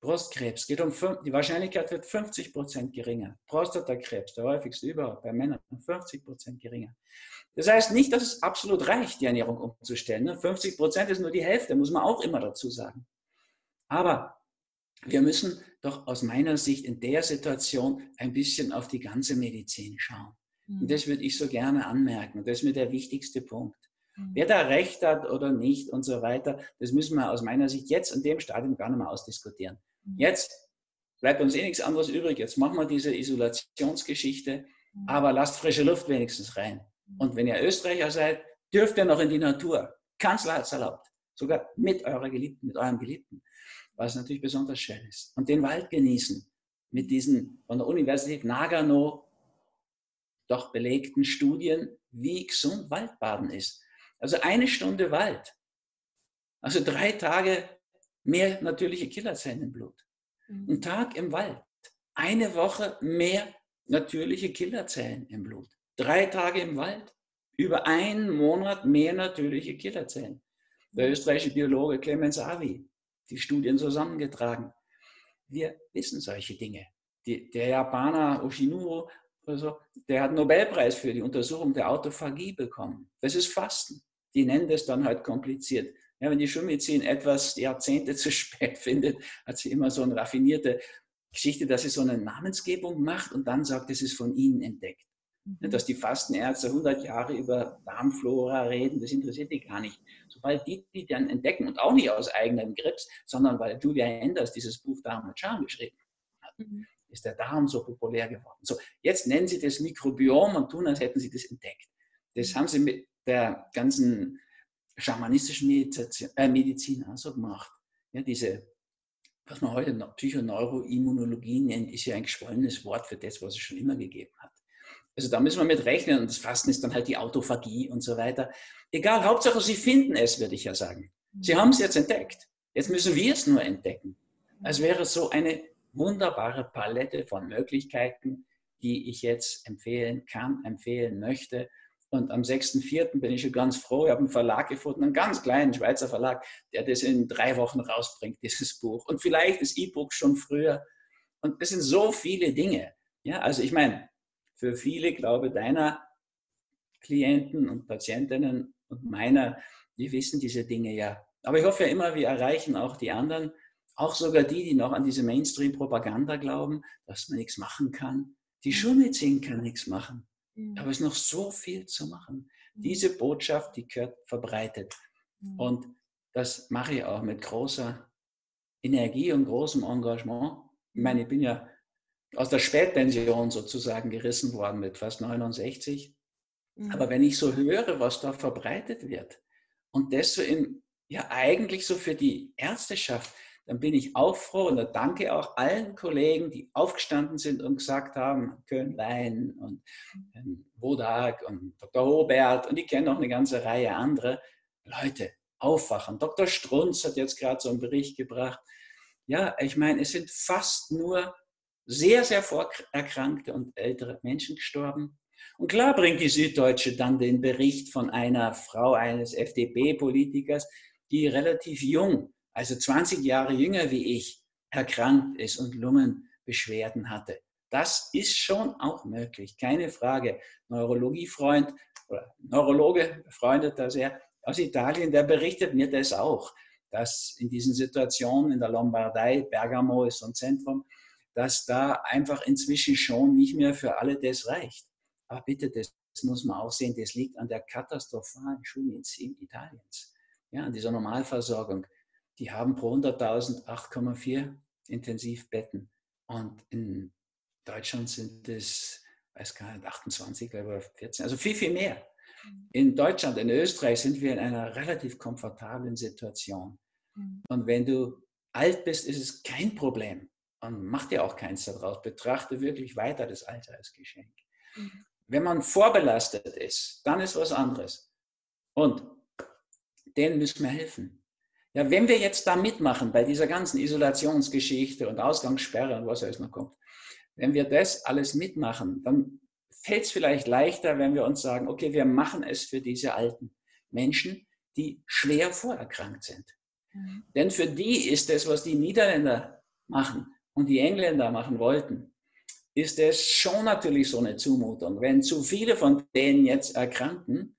[0.00, 0.92] Brustkrebs, geht um
[1.24, 3.36] die Wahrscheinlichkeit wird 50 Prozent geringer.
[3.48, 6.94] Prostatakrebs, der häufigste überhaupt bei Männern, 50 Prozent geringer.
[7.56, 10.38] Das heißt nicht, dass es absolut reicht, die Ernährung umzustellen.
[10.38, 10.76] 50 ne?
[10.76, 13.04] Prozent ist nur die Hälfte, muss man auch immer dazu sagen.
[13.94, 14.34] Aber
[15.06, 19.94] wir müssen doch aus meiner Sicht in der Situation ein bisschen auf die ganze Medizin
[19.98, 20.34] schauen.
[20.66, 20.88] Und mhm.
[20.88, 22.38] das würde ich so gerne anmerken.
[22.38, 23.78] Und das ist mir der wichtigste Punkt.
[24.16, 24.30] Mhm.
[24.34, 27.88] Wer da recht hat oder nicht und so weiter, das müssen wir aus meiner Sicht
[27.88, 29.78] jetzt in dem Stadium gar nicht mehr ausdiskutieren.
[30.02, 30.18] Mhm.
[30.18, 30.50] Jetzt
[31.20, 32.38] bleibt uns eh nichts anderes übrig.
[32.38, 34.64] Jetzt machen wir diese Isolationsgeschichte,
[35.06, 36.80] aber lasst frische Luft wenigstens rein.
[37.18, 39.94] Und wenn ihr Österreicher seid, dürft ihr noch in die Natur.
[40.18, 41.06] Kanzler hat es erlaubt.
[41.36, 43.42] Sogar mit eurer Geliebten, mit eurem Geliebten.
[43.96, 45.36] Was natürlich besonders schön ist.
[45.36, 46.44] Und den Wald genießen.
[46.90, 49.28] Mit diesen von der Universität Nagano
[50.48, 53.82] doch belegten Studien, wie gesund Waldbaden ist.
[54.18, 55.54] Also eine Stunde Wald.
[56.60, 57.68] Also drei Tage
[58.24, 60.04] mehr natürliche Killerzellen im Blut.
[60.48, 60.70] Mhm.
[60.70, 61.60] Ein Tag im Wald.
[62.14, 63.54] Eine Woche mehr
[63.86, 65.68] natürliche Killerzellen im Blut.
[65.96, 67.14] Drei Tage im Wald.
[67.56, 70.42] Über einen Monat mehr natürliche Killerzellen.
[70.92, 72.88] Der österreichische Biologe Clemens Avi,
[73.30, 74.72] die Studien zusammengetragen.
[75.48, 76.86] Wir wissen solche Dinge.
[77.26, 79.08] Die, der Japaner Oshinuro
[79.46, 79.76] also,
[80.08, 83.10] der hat einen Nobelpreis für die Untersuchung der Autophagie bekommen.
[83.20, 84.02] Das ist Fasten.
[84.34, 85.94] Die nennen das dann halt kompliziert.
[86.20, 90.80] Ja, wenn die Schulmedizin etwas Jahrzehnte zu spät findet, hat sie immer so eine raffinierte
[91.32, 95.03] Geschichte, dass sie so eine Namensgebung macht und dann sagt, es ist von ihnen entdeckt.
[95.44, 95.70] Mhm.
[95.70, 100.00] Dass die Fastenärzte 100 Jahre über Darmflora reden, das interessiert die gar nicht.
[100.28, 104.52] Sobald die die dann entdecken und auch nicht aus eigenem Grips, sondern weil Julia Enders
[104.52, 105.96] dieses Buch Darm und Charme geschrieben
[106.40, 108.58] hat, mhm ist der Darm so populär geworden.
[108.62, 111.88] So, jetzt nennen Sie das Mikrobiom und tun, als hätten Sie das entdeckt.
[112.34, 114.40] Das haben Sie mit der ganzen
[114.96, 117.70] schamanistischen Medizin, äh, Medizin also gemacht.
[118.12, 118.68] Ja, diese,
[119.46, 123.78] was man heute Psychoneuroimmunologie nennt, ist ja ein geschwollenes Wort für das, was es schon
[123.78, 124.52] immer gegeben hat.
[125.16, 128.02] Also da müssen wir mit rechnen und das Fasten ist dann halt die Autophagie und
[128.02, 128.50] so weiter.
[128.90, 131.12] Egal, Hauptsache Sie finden es, würde ich ja sagen.
[131.40, 132.48] Sie haben es jetzt entdeckt.
[132.74, 134.16] Jetzt müssen wir es nur entdecken.
[134.62, 138.46] Als wäre es so eine wunderbare Palette von Möglichkeiten,
[138.82, 141.68] die ich jetzt empfehlen kann, empfehlen möchte.
[142.10, 143.18] Und am 6.4.
[143.18, 144.04] bin ich schon ganz froh.
[144.04, 147.80] Ich habe einen Verlag gefunden, einen ganz kleinen Schweizer Verlag, der das in drei Wochen
[147.80, 149.06] rausbringt, dieses Buch.
[149.06, 150.84] Und vielleicht das E-Book schon früher.
[151.40, 152.94] Und es sind so viele Dinge.
[153.22, 154.08] Ja, also ich meine,
[154.64, 156.02] für viele, glaube deiner
[157.02, 159.58] Klienten und Patientinnen und meiner,
[159.98, 161.24] die wissen diese Dinge ja.
[161.42, 163.52] Aber ich hoffe ja immer, wir erreichen auch die anderen
[163.96, 168.36] auch sogar die, die noch an diese Mainstream-Propaganda glauben, dass man nichts machen kann.
[168.64, 168.74] Die mhm.
[168.74, 170.26] Schulmedizin kann nichts machen.
[170.54, 170.76] Mhm.
[170.78, 172.50] Aber es ist noch so viel zu machen.
[172.74, 172.82] Mhm.
[172.82, 174.94] Diese Botschaft, die gehört verbreitet.
[175.58, 175.86] Und
[176.32, 178.10] das mache ich auch mit großer
[178.82, 180.58] Energie und großem Engagement.
[180.94, 181.68] Ich meine, ich bin ja
[182.36, 186.14] aus der Spätpension sozusagen gerissen worden mit fast 69.
[186.90, 189.40] Aber wenn ich so höre, was da verbreitet wird
[189.92, 193.32] und das so in, ja eigentlich so für die Ärzteschaft,
[193.66, 197.76] dann bin ich auch froh und da danke auch allen Kollegen, die aufgestanden sind und
[197.76, 199.82] gesagt haben, Könlein und
[200.76, 202.04] Wodak und Dr.
[202.04, 204.42] Hobert und ich kenne noch eine ganze Reihe andere.
[204.84, 206.18] Leute, aufwachen.
[206.18, 206.46] Dr.
[206.46, 208.60] Strunz hat jetzt gerade so einen Bericht gebracht.
[209.26, 211.34] Ja, ich meine, es sind fast nur
[211.86, 215.18] sehr, sehr vorerkrankte und ältere Menschen gestorben.
[215.58, 220.68] Und klar bringt die Süddeutsche dann den Bericht von einer Frau eines FDP-Politikers,
[221.10, 227.40] die relativ jung also 20 Jahre jünger wie ich, erkrankt ist und Lungenbeschwerden hatte.
[227.70, 230.40] Das ist schon auch möglich, keine Frage.
[230.68, 231.72] Neurologiefreund
[232.08, 236.54] oder Neurologe, befreundeter sehr aus Italien, der berichtet mir das auch,
[236.90, 240.84] dass in diesen Situationen in der Lombardei, Bergamo ist so ein Zentrum,
[241.34, 244.86] dass da einfach inzwischen schon nicht mehr für alle das reicht.
[245.28, 250.12] Aber bitte, das muss man auch sehen, das liegt an der katastrophalen Schulmedizin Italiens,
[250.52, 251.86] ja, an dieser Normalversorgung.
[252.38, 254.56] Die haben pro 100.000 8,4
[254.88, 255.90] Intensivbetten
[256.26, 257.12] und in
[257.64, 259.02] Deutschland sind es,
[259.34, 262.06] weiß gar nicht, 28 oder 14, also viel, viel mehr.
[262.44, 262.68] Mhm.
[262.72, 266.78] In Deutschland, in Österreich sind wir in einer relativ komfortablen Situation.
[267.14, 267.42] Mhm.
[267.48, 268.22] Und wenn du
[268.52, 270.30] alt bist, ist es kein Problem.
[270.66, 272.00] Und mach dir auch keins daraus.
[272.00, 274.32] Betrachte wirklich weiter das Alter als Geschenk.
[274.76, 275.04] Mhm.
[275.26, 278.10] Wenn man vorbelastet ist, dann ist was anderes.
[278.74, 279.02] Und
[280.16, 281.22] denen müssen wir helfen.
[281.74, 286.38] Ja, wenn wir jetzt da mitmachen bei dieser ganzen Isolationsgeschichte und Ausgangssperre und was alles
[286.38, 286.72] noch kommt,
[287.36, 289.40] wenn wir das alles mitmachen, dann
[289.82, 293.56] fällt es vielleicht leichter, wenn wir uns sagen, okay, wir machen es für diese alten
[293.90, 294.46] Menschen,
[294.76, 296.44] die schwer vorerkrankt sind.
[296.92, 297.24] Mhm.
[297.34, 302.14] Denn für die ist das, was die Niederländer machen und die Engländer machen wollten,
[302.74, 305.00] ist es schon natürlich so eine Zumutung.
[305.00, 307.56] Wenn zu viele von denen jetzt erkranken,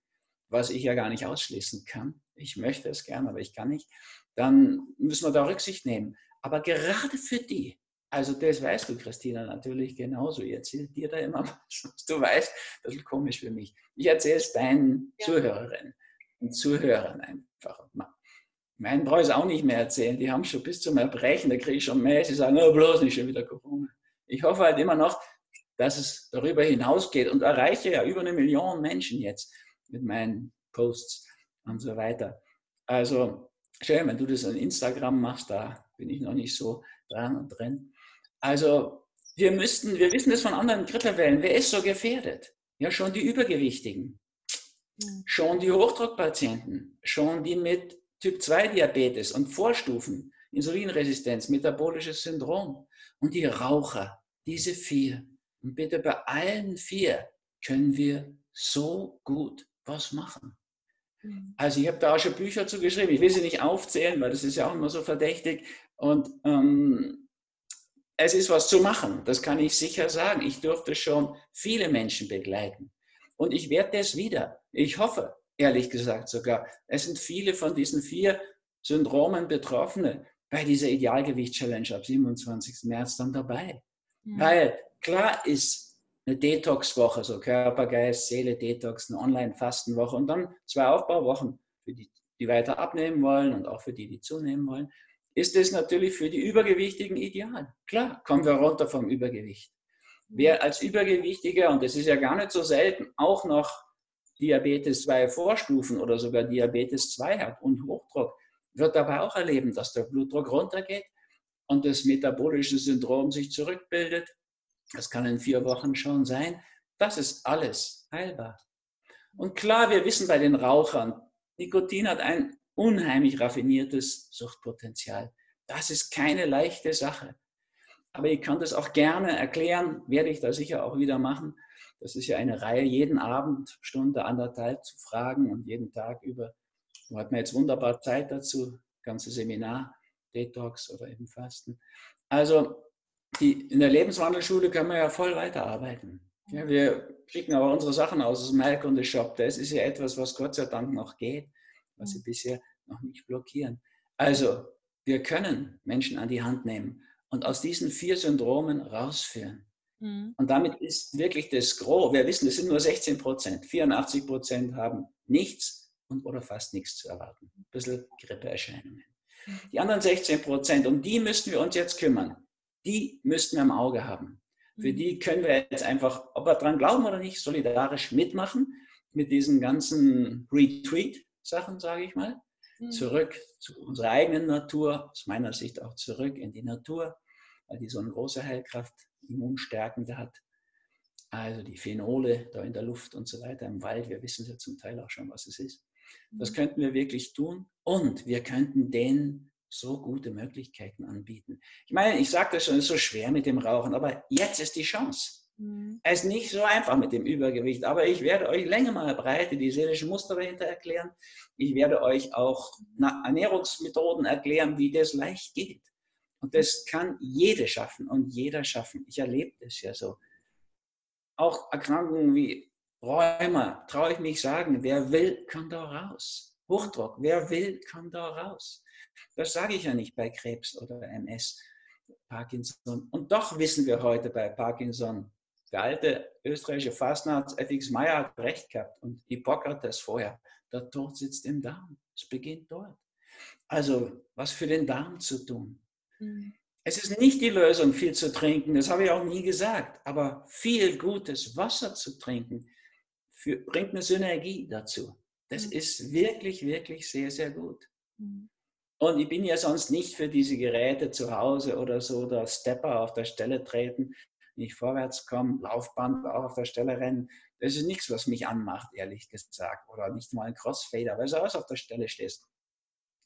[0.50, 3.90] was ich ja gar nicht ausschließen kann, ich möchte es gerne, aber ich kann nicht,
[4.36, 6.18] dann müssen wir da Rücksicht nehmen.
[6.42, 7.80] Aber gerade für die,
[8.10, 10.42] also das weißt du, Christina, natürlich genauso.
[10.42, 13.74] Ich erzähle dir da immer was, du weißt, das ist komisch für mich.
[13.96, 15.26] Ich erzähle es deinen ja.
[15.26, 15.94] Zuhörerinnen
[16.40, 17.90] und Zuhörern einfach.
[18.78, 20.20] Meinen brauche ich es auch nicht mehr erzählen.
[20.20, 22.24] Die haben schon bis zum Erbrechen, da kriege ich schon mehr.
[22.26, 23.88] Sie sagen, oh, bloß nicht schon wieder Corona.
[24.28, 25.20] Ich hoffe halt immer noch,
[25.78, 29.54] dass es darüber hinausgeht und erreiche ja über eine Million Menschen jetzt
[29.90, 31.28] mit meinen Posts
[31.66, 32.42] und so weiter.
[32.86, 33.50] Also,
[33.82, 37.50] schön, wenn du das an Instagram machst, da bin ich noch nicht so dran und
[37.50, 37.94] drin.
[38.40, 39.06] Also,
[39.36, 42.54] wir müssten, wir wissen das von anderen Grippewellen, wer ist so gefährdet?
[42.78, 44.20] Ja, schon die Übergewichtigen,
[45.26, 52.88] schon die Hochdruckpatienten, schon die mit Typ-2-Diabetes und Vorstufen, Insulinresistenz, metabolisches Syndrom
[53.20, 55.26] und die Raucher, diese vier.
[55.62, 57.30] Und bitte bei allen vier
[57.66, 60.56] können wir so gut was machen.
[61.24, 61.56] Mhm.
[61.58, 63.14] Also ich habe da auch schon Bücher zu geschrieben.
[63.14, 65.66] Ich will sie nicht aufzählen, weil das ist ja auch immer so verdächtig.
[65.98, 67.28] Und ähm,
[68.18, 70.42] es ist was zu machen, das kann ich sicher sagen.
[70.42, 72.92] Ich durfte schon viele Menschen begleiten.
[73.36, 74.62] Und ich werde das wieder.
[74.72, 76.68] Ich hoffe, ehrlich gesagt sogar.
[76.88, 78.40] Es sind viele von diesen vier
[78.82, 82.90] Syndromen Betroffene bei dieser Idealgewicht-Challenge ab 27.
[82.90, 83.82] März dann dabei.
[84.24, 84.40] Mhm.
[84.40, 85.86] Weil klar ist,
[86.26, 92.12] eine Detox-Woche, so Körper, Geist, Seele, Detox, eine Online-Fastenwoche und dann zwei Aufbauwochen für die,
[92.40, 94.92] die weiter abnehmen wollen und auch für die, die zunehmen wollen,
[95.36, 97.74] ist es natürlich für die Übergewichtigen ideal.
[97.88, 99.72] Klar, kommen wir runter vom Übergewicht.
[100.28, 103.85] Wer als Übergewichtiger, und das ist ja gar nicht so selten, auch noch
[104.40, 108.38] Diabetes 2 Vorstufen oder sogar Diabetes 2 hat und Hochdruck,
[108.74, 111.06] wird dabei auch erleben, dass der Blutdruck runtergeht
[111.68, 114.28] und das metabolische Syndrom sich zurückbildet
[114.94, 116.62] das kann in vier Wochen schon sein.
[116.98, 118.60] Das ist alles heilbar.
[119.38, 121.22] Und klar, wir wissen bei den Rauchern,
[121.58, 125.34] Nikotin hat ein unheimlich raffiniertes Suchtpotenzial.
[125.68, 127.36] Das ist keine leichte Sache.
[128.14, 131.58] Aber ich kann das auch gerne erklären, werde ich da sicher auch wieder machen.
[132.00, 136.54] Das ist ja eine Reihe, jeden Abend, Stunde, anderthalb zu fragen und jeden Tag über.
[137.10, 139.96] Da hat man jetzt wunderbar Zeit dazu, ganze Seminar,
[140.34, 141.80] Detox oder eben Fasten.
[142.30, 142.84] Also
[143.40, 146.22] die, in der Lebenswandelschule können wir ja voll weiterarbeiten.
[146.52, 149.36] Ja, wir schicken aber unsere Sachen aus aus dem Heilkunde-Shop.
[149.36, 151.50] Das ist ja etwas, was Gott sei Dank noch geht,
[151.98, 153.82] was sie bisher noch nicht blockieren.
[154.18, 154.66] Also,
[155.06, 159.66] wir können Menschen an die Hand nehmen und aus diesen vier Syndromen rausführen.
[160.00, 160.34] Mhm.
[160.38, 164.76] Und damit ist wirklich das Gros, wir wissen, es sind nur 16 Prozent, 84 Prozent
[164.76, 167.52] haben nichts und oder fast nichts zu erwarten.
[167.58, 169.04] Ein bisschen Grippeerscheinungen.
[169.72, 172.36] Die anderen 16 Prozent, um die müssen wir uns jetzt kümmern
[172.86, 174.42] die müssten wir im Auge haben.
[174.80, 174.96] Für mhm.
[174.96, 178.74] die können wir jetzt einfach, ob wir dran glauben oder nicht, solidarisch mitmachen
[179.12, 182.40] mit diesen ganzen Retweet-Sachen, sage ich mal.
[182.80, 182.92] Mhm.
[182.92, 187.16] Zurück zu unserer eigenen Natur, aus meiner Sicht auch zurück in die Natur,
[187.68, 188.94] weil die so eine große Heilkraft,
[189.30, 190.36] immunstärkende hat.
[191.30, 194.58] Also die Phenole da in der Luft und so weiter im Wald, wir wissen ja
[194.58, 195.84] zum Teil auch schon, was es ist.
[196.32, 196.56] Das mhm.
[196.56, 201.60] könnten wir wirklich tun und wir könnten den so gute Möglichkeiten anbieten.
[201.86, 204.60] Ich meine, ich sage das schon, es ist so schwer mit dem Rauchen, aber jetzt
[204.60, 205.46] ist die Chance.
[205.58, 206.00] Mhm.
[206.04, 209.58] Es ist nicht so einfach mit dem Übergewicht, aber ich werde euch länger mal breite
[209.58, 211.12] die seelischen Muster dahinter erklären.
[211.58, 215.82] Ich werde euch auch Ernährungsmethoden erklären, wie das leicht geht.
[216.46, 219.04] Und das kann jede schaffen und jeder schaffen.
[219.10, 220.20] Ich erlebe das ja so.
[221.38, 222.72] Auch Erkrankungen wie
[223.02, 226.56] Rheuma, traue ich mich sagen, wer will, kann da raus.
[226.70, 228.84] Hochdruck, wer will, kann da raus.
[229.36, 231.60] Das sage ich ja nicht bei Krebs oder MS,
[232.30, 233.08] Parkinson.
[233.10, 235.32] Und doch wissen wir heute bei Parkinson,
[235.72, 237.90] der alte österreichische Fastnarzt F.X.
[237.90, 240.40] Meyer hat recht gehabt und Hippokrates vorher.
[240.72, 241.98] Der Tod sitzt im Darm.
[242.16, 242.96] Es beginnt dort.
[243.68, 245.80] Also, was für den Darm zu tun.
[246.84, 250.46] Es ist nicht die Lösung, viel zu trinken, das habe ich auch nie gesagt, aber
[250.48, 252.70] viel gutes Wasser zu trinken
[253.32, 255.16] für, bringt eine Synergie dazu.
[255.50, 255.72] Das mhm.
[255.74, 257.90] ist wirklich, wirklich sehr, sehr gut.
[258.18, 258.50] Mhm.
[258.98, 263.02] Und ich bin ja sonst nicht für diese Geräte zu Hause oder so, der Stepper
[263.02, 264.14] auf der Stelle treten,
[264.56, 267.30] nicht vorwärts kommen, Laufband auch auf der Stelle rennen.
[267.60, 269.90] Das ist nichts, was mich anmacht, ehrlich gesagt.
[269.90, 272.48] Oder nicht mal ein Crossfader, weil du auch auf der Stelle stehst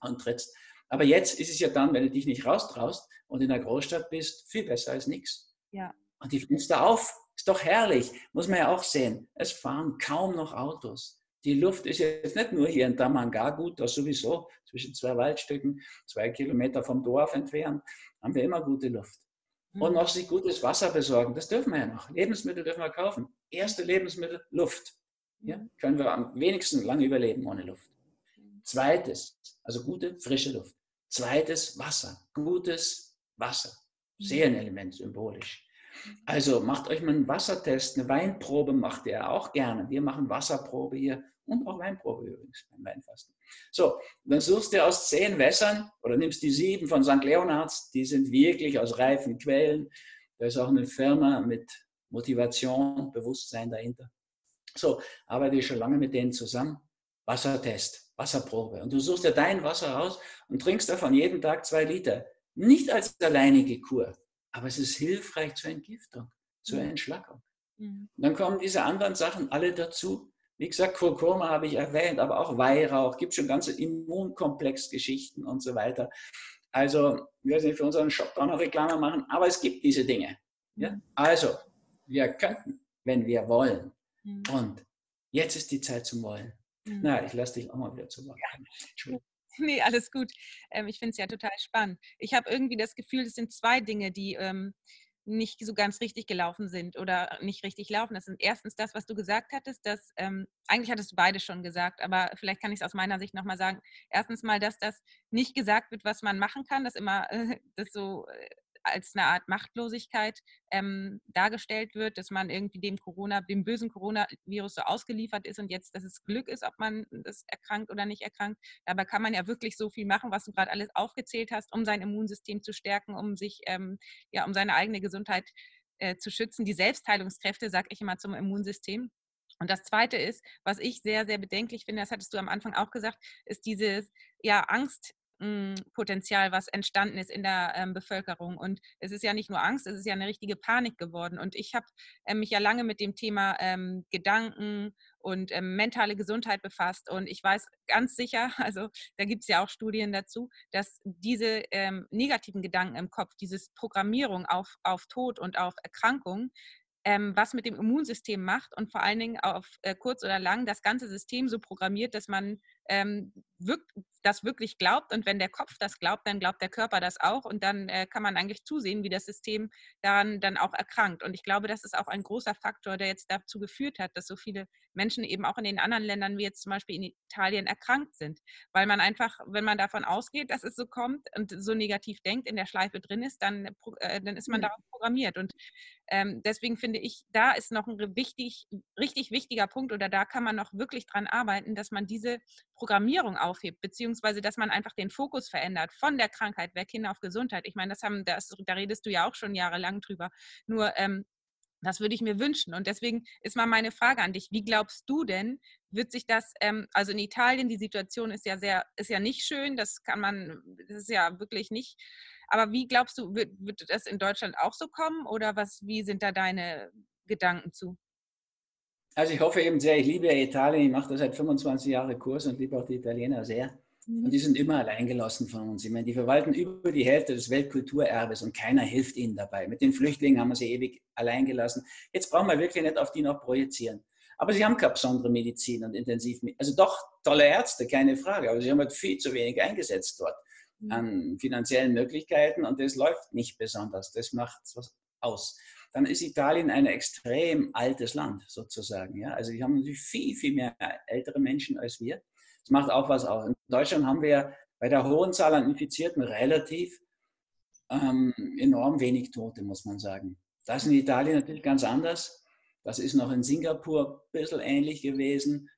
[0.01, 0.55] und trittst.
[0.89, 4.09] Aber jetzt ist es ja dann, wenn du dich nicht raustraust und in der Großstadt
[4.09, 5.55] bist, viel besser als nichts.
[5.71, 5.93] Ja.
[6.19, 9.29] Und die Fenster auf, ist doch herrlich, muss man ja auch sehen.
[9.35, 11.23] Es fahren kaum noch Autos.
[11.45, 15.79] Die Luft ist jetzt nicht nur hier in Damanga gut, da sowieso zwischen zwei Waldstücken,
[16.05, 17.81] zwei Kilometer vom Dorf entfernt,
[18.21, 19.19] haben wir immer gute Luft.
[19.73, 19.95] Und mhm.
[19.95, 22.09] noch sich gutes Wasser besorgen, das dürfen wir ja noch.
[22.09, 23.27] Lebensmittel dürfen wir kaufen.
[23.49, 24.93] Erste Lebensmittel, Luft.
[25.41, 25.69] Ja, mhm.
[25.79, 27.89] können wir am wenigsten lange überleben ohne Luft.
[28.63, 30.75] Zweites, also gute, frische Luft.
[31.09, 32.19] Zweites, Wasser.
[32.33, 33.71] Gutes Wasser.
[34.19, 35.65] Sehr ein Element, symbolisch.
[36.25, 39.89] Also macht euch mal einen Wassertest, eine Weinprobe macht ihr auch gerne.
[39.89, 43.35] Wir machen Wasserprobe hier und auch Weinprobe übrigens beim Weinfasten.
[43.71, 47.23] So, dann suchst du aus zehn Wässern oder nimmst die sieben von St.
[47.23, 49.89] Leonards, die sind wirklich aus reifen Quellen.
[50.37, 51.69] Da ist auch eine Firma mit
[52.11, 54.09] Motivation, Bewusstsein dahinter.
[54.75, 56.77] So, arbeite ich schon lange mit denen zusammen.
[57.25, 58.83] Wassertest, Wasserprobe.
[58.83, 62.25] Und du suchst dir dein Wasser raus und trinkst davon jeden Tag zwei Liter.
[62.53, 64.15] Nicht als alleinige Kur,
[64.51, 66.29] aber es ist hilfreich zur Entgiftung,
[66.61, 67.41] zur Entschlackung.
[67.79, 70.31] Und dann kommen diese anderen Sachen alle dazu.
[70.57, 75.73] Wie gesagt, Kurkuma habe ich erwähnt, aber auch Weihrauch, gibt schon ganze Immunkomplexgeschichten und so
[75.73, 76.09] weiter.
[76.71, 80.37] Also, wir werden für unseren Shop auch noch Reklame machen, aber es gibt diese Dinge.
[80.75, 80.99] Ja?
[81.15, 81.55] Also,
[82.05, 83.93] wir könnten, wenn wir wollen.
[84.51, 84.85] Und
[85.31, 86.51] jetzt ist die Zeit zum Wollen.
[86.85, 87.01] Mhm.
[87.03, 89.21] Na, ich lasse dich auch mal wieder zu Wort kommen.
[89.61, 90.31] Nee, alles gut.
[90.71, 91.99] Ähm, ich finde es ja total spannend.
[92.17, 94.73] Ich habe irgendwie das Gefühl, es sind zwei Dinge, die ähm,
[95.25, 98.13] nicht so ganz richtig gelaufen sind oder nicht richtig laufen.
[98.13, 101.61] Das sind erstens das, was du gesagt hattest, dass ähm, eigentlich hattest du beide schon
[101.61, 103.81] gesagt, aber vielleicht kann ich es aus meiner Sicht nochmal sagen.
[104.09, 107.91] Erstens mal, dass das nicht gesagt wird, was man machen kann, dass immer äh, das
[107.91, 108.25] so
[108.91, 110.39] als eine Art Machtlosigkeit
[110.71, 115.71] ähm, dargestellt wird, dass man irgendwie dem Corona, dem bösen Coronavirus so ausgeliefert ist und
[115.71, 118.59] jetzt, dass es Glück ist, ob man das erkrankt oder nicht erkrankt.
[118.85, 121.85] Dabei kann man ja wirklich so viel machen, was du gerade alles aufgezählt hast, um
[121.85, 123.97] sein Immunsystem zu stärken, um sich, ähm,
[124.31, 125.49] ja, um seine eigene Gesundheit
[125.99, 126.65] äh, zu schützen.
[126.65, 129.11] Die Selbstheilungskräfte, sage ich immer zum Immunsystem.
[129.59, 132.73] Und das Zweite ist, was ich sehr, sehr bedenklich finde, das hattest du am Anfang
[132.73, 134.07] auch gesagt, ist diese
[134.41, 135.13] ja, Angst
[135.93, 138.57] Potenzial, was entstanden ist in der ähm, Bevölkerung.
[138.57, 141.39] Und es ist ja nicht nur Angst, es ist ja eine richtige Panik geworden.
[141.39, 141.85] Und ich habe
[142.25, 147.09] äh, mich ja lange mit dem Thema ähm, Gedanken und ähm, mentale Gesundheit befasst.
[147.09, 151.63] Und ich weiß ganz sicher, also da gibt es ja auch Studien dazu, dass diese
[151.71, 156.51] ähm, negativen Gedanken im Kopf, dieses Programmierung auf, auf Tod und auf Erkrankung,
[157.05, 160.65] ähm, was mit dem Immunsystem macht und vor allen Dingen auf äh, kurz oder lang
[160.65, 162.59] das ganze System so programmiert, dass man
[162.89, 163.81] ähm, wirk
[164.21, 165.13] das wirklich glaubt.
[165.13, 167.45] Und wenn der Kopf das glaubt, dann glaubt der Körper das auch.
[167.45, 169.69] Und dann äh, kann man eigentlich zusehen, wie das System
[170.01, 171.23] daran dann auch erkrankt.
[171.23, 174.27] Und ich glaube, das ist auch ein großer Faktor, der jetzt dazu geführt hat, dass
[174.27, 177.67] so viele Menschen eben auch in den anderen Ländern, wie jetzt zum Beispiel in Italien,
[177.67, 178.39] erkrankt sind.
[178.73, 182.49] Weil man einfach, wenn man davon ausgeht, dass es so kommt und so negativ denkt,
[182.49, 183.69] in der Schleife drin ist, dann,
[183.99, 184.63] äh, dann ist man mhm.
[184.63, 185.37] darauf programmiert.
[185.37, 185.53] Und
[186.11, 188.67] ähm, deswegen finde ich, da ist noch ein wichtig,
[188.99, 192.39] richtig wichtiger Punkt oder da kann man noch wirklich dran arbeiten, dass man diese
[192.79, 197.19] Programmierung aufhebt, beziehungsweise dass man einfach den Fokus verändert von der Krankheit weg hin auf
[197.19, 197.67] Gesundheit.
[197.67, 200.29] Ich meine, das haben, das, da redest du ja auch schon jahrelang drüber.
[200.65, 201.25] Nur ähm,
[201.81, 202.73] das würde ich mir wünschen.
[202.73, 204.49] Und deswegen ist mal meine Frage an dich.
[204.51, 205.59] Wie glaubst du denn,
[205.91, 209.45] wird sich das, ähm, also in Italien, die Situation ist ja sehr, ist ja nicht
[209.45, 211.97] schön, das kann man, das ist ja wirklich nicht.
[212.47, 216.03] Aber wie glaubst du, wird, wird das in Deutschland auch so kommen oder was, wie
[216.03, 216.91] sind da deine
[217.27, 217.97] Gedanken zu?
[219.19, 222.47] Also ich hoffe eben sehr, ich liebe Italien, ich mache da seit 25 Jahren Kurs
[222.47, 223.77] und liebe auch die Italiener sehr.
[224.07, 224.23] Mhm.
[224.23, 225.83] Und die sind immer alleingelassen von uns.
[225.83, 229.67] Ich meine, die verwalten über die Hälfte des Weltkulturerbes und keiner hilft ihnen dabei.
[229.67, 231.85] Mit den Flüchtlingen haben wir sie ewig alleingelassen.
[232.13, 234.05] Jetzt brauchen wir wirklich nicht auf die noch projizieren.
[234.37, 236.55] Aber sie haben keine besondere Medizin und Intensivmedizin.
[236.57, 240.35] Also doch tolle Ärzte, keine Frage, aber sie haben halt viel zu wenig eingesetzt dort
[240.79, 240.91] mhm.
[240.93, 244.13] an finanziellen Möglichkeiten und das läuft nicht besonders.
[244.13, 245.59] Das macht was aus
[245.91, 249.17] dann ist Italien ein extrem altes Land sozusagen.
[249.17, 249.33] Ja?
[249.33, 250.75] Also die haben natürlich viel, viel mehr
[251.07, 252.21] ältere Menschen als wir.
[252.63, 253.47] Das macht auch was aus.
[253.47, 256.99] In Deutschland haben wir bei der hohen Zahl an Infizierten relativ
[257.89, 260.37] ähm, enorm wenig Tote, muss man sagen.
[260.65, 262.43] Das in Italien natürlich ganz anders.
[262.83, 265.69] Das ist noch in Singapur ein bisschen ähnlich gewesen.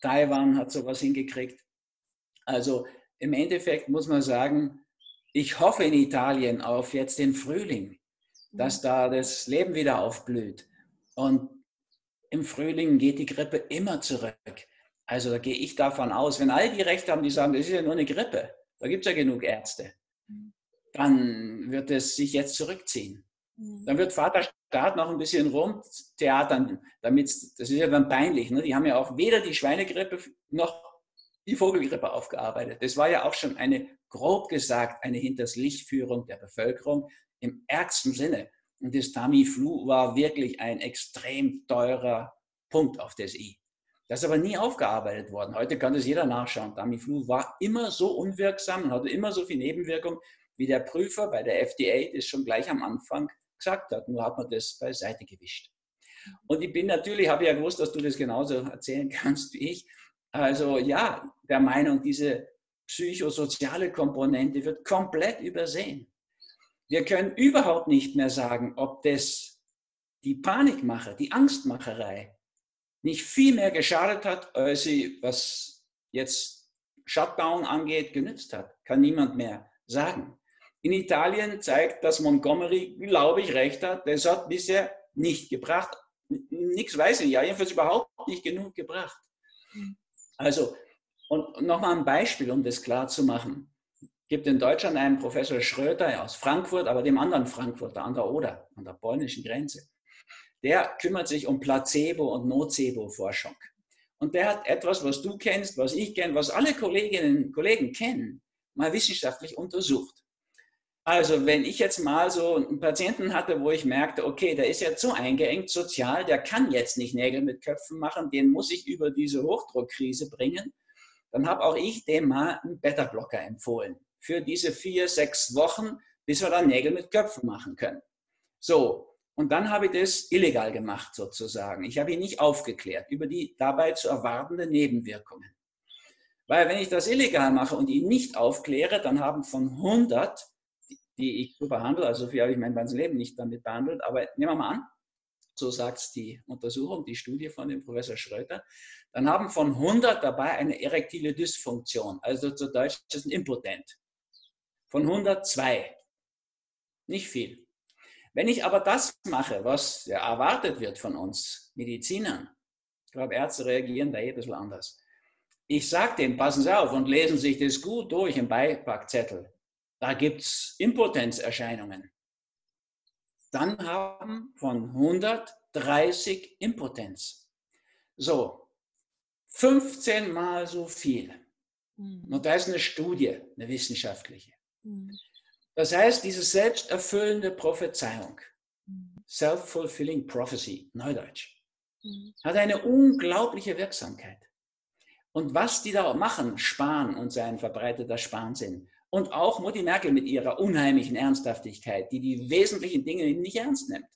[0.00, 1.60] Taiwan hat sowas hingekriegt.
[2.44, 2.86] Also
[3.18, 4.84] im Endeffekt muss man sagen,
[5.32, 7.98] ich hoffe in Italien auf jetzt den Frühling,
[8.52, 10.68] dass da das Leben wieder aufblüht.
[11.14, 11.50] Und
[12.30, 14.34] im Frühling geht die Grippe immer zurück.
[15.06, 17.72] Also da gehe ich davon aus, wenn all die Recht haben, die sagen, das ist
[17.72, 19.92] ja nur eine Grippe, da gibt es ja genug Ärzte,
[20.28, 20.52] mhm.
[20.92, 23.24] dann wird es sich jetzt zurückziehen.
[23.56, 23.84] Mhm.
[23.84, 28.62] Dann wird Vater Staat noch ein bisschen rumtheatern, damit, das ist ja dann peinlich, ne?
[28.62, 30.82] die haben ja auch weder die Schweinegrippe noch
[31.46, 32.82] die Vogelgrippe aufgearbeitet.
[32.82, 37.08] Das war ja auch schon eine, grob gesagt, eine Hinterslichtführung der Bevölkerung
[37.42, 38.50] im ärgsten Sinne.
[38.80, 42.32] Und das Tamiflu war wirklich ein extrem teurer
[42.70, 43.58] Punkt auf das I.
[44.08, 45.54] Das ist aber nie aufgearbeitet worden.
[45.54, 46.74] Heute kann das jeder nachschauen.
[46.74, 50.18] Tamiflu war immer so unwirksam und hatte immer so viel Nebenwirkung,
[50.56, 54.08] wie der Prüfer bei der FDA das schon gleich am Anfang gesagt hat.
[54.08, 55.70] Nur hat man das beiseite gewischt.
[56.46, 59.86] Und ich bin natürlich, habe ja gewusst, dass du das genauso erzählen kannst wie ich.
[60.30, 62.48] Also ja, der Meinung, diese
[62.86, 66.11] psychosoziale Komponente wird komplett übersehen.
[66.92, 69.58] Wir können überhaupt nicht mehr sagen, ob das
[70.24, 72.36] die Panikmache, die Angstmacherei
[73.00, 76.70] nicht viel mehr geschadet hat, als sie, was jetzt
[77.06, 78.76] Shutdown angeht, genützt hat.
[78.84, 80.38] Kann niemand mehr sagen.
[80.82, 84.06] In Italien zeigt, dass Montgomery, glaube ich, recht hat.
[84.06, 85.96] Das hat bisher nicht gebracht.
[86.28, 89.18] Nichts weiß ich, ja, jedenfalls überhaupt nicht genug gebracht.
[89.70, 89.96] Hm.
[90.36, 90.76] Also,
[91.30, 93.71] und nochmal ein Beispiel, um das klar zu machen.
[94.32, 98.66] Gibt in Deutschland einen Professor Schröter aus Frankfurt, aber dem anderen Frankfurt, an der Oder,
[98.76, 99.86] an der polnischen Grenze.
[100.62, 103.54] Der kümmert sich um Placebo- und Nocebo-Forschung.
[104.16, 107.92] Und der hat etwas, was du kennst, was ich kenne, was alle Kolleginnen und Kollegen
[107.92, 108.40] kennen,
[108.74, 110.24] mal wissenschaftlich untersucht.
[111.04, 114.80] Also wenn ich jetzt mal so einen Patienten hatte, wo ich merkte, okay, der ist
[114.80, 118.86] jetzt so eingeengt sozial, der kann jetzt nicht Nägel mit Köpfen machen, den muss ich
[118.86, 120.72] über diese Hochdruckkrise bringen,
[121.32, 126.40] dann habe auch ich dem mal einen Beta-Blocker empfohlen für diese vier, sechs Wochen, bis
[126.40, 128.00] wir dann Nägel mit Köpfen machen können.
[128.60, 131.84] So, und dann habe ich das illegal gemacht sozusagen.
[131.84, 135.50] Ich habe ihn nicht aufgeklärt über die dabei zu erwartenden Nebenwirkungen.
[136.46, 140.52] Weil wenn ich das illegal mache und ihn nicht aufkläre, dann haben von 100
[141.18, 142.06] die ich so behandle.
[142.06, 144.02] Also so viel habe ich mein ganzes Leben nicht damit behandelt.
[144.04, 144.84] Aber nehmen wir mal an,
[145.54, 148.62] so sagt es die Untersuchung, die Studie von dem Professor Schröter,
[149.12, 153.84] dann haben von 100 dabei eine erektile Dysfunktion, also zu Deutsch ist ein Impotent.
[154.92, 155.96] Von 102.
[157.08, 157.66] Nicht viel.
[158.32, 162.48] Wenn ich aber das mache, was ja erwartet wird von uns Medizinern,
[163.06, 165.00] ich glaube, Ärzte reagieren da eh ein bisschen anders.
[165.66, 169.52] Ich sage denen, passen Sie auf und lesen Sie sich das gut durch im Beipackzettel
[170.02, 172.10] da gibt es Impotenzerscheinungen.
[173.52, 177.48] Dann haben von 130 Impotenz.
[178.16, 178.68] So,
[179.46, 181.32] 15 mal so viel.
[181.94, 182.32] Mhm.
[182.32, 184.52] Und da ist eine Studie, eine wissenschaftliche.
[184.82, 185.16] Mhm.
[185.74, 188.40] Das heißt, diese selbsterfüllende Prophezeiung,
[188.86, 189.24] mhm.
[189.28, 191.56] Self-Fulfilling Prophecy, Neudeutsch,
[192.02, 192.34] mhm.
[192.44, 194.38] hat eine unglaubliche Wirksamkeit.
[195.32, 200.24] Und was die da machen, Spahn und sein verbreiteter Spahnsinn, und auch Mutti Merkel mit
[200.24, 204.08] ihrer unheimlichen Ernsthaftigkeit, die die wesentlichen Dinge nicht ernst nimmt,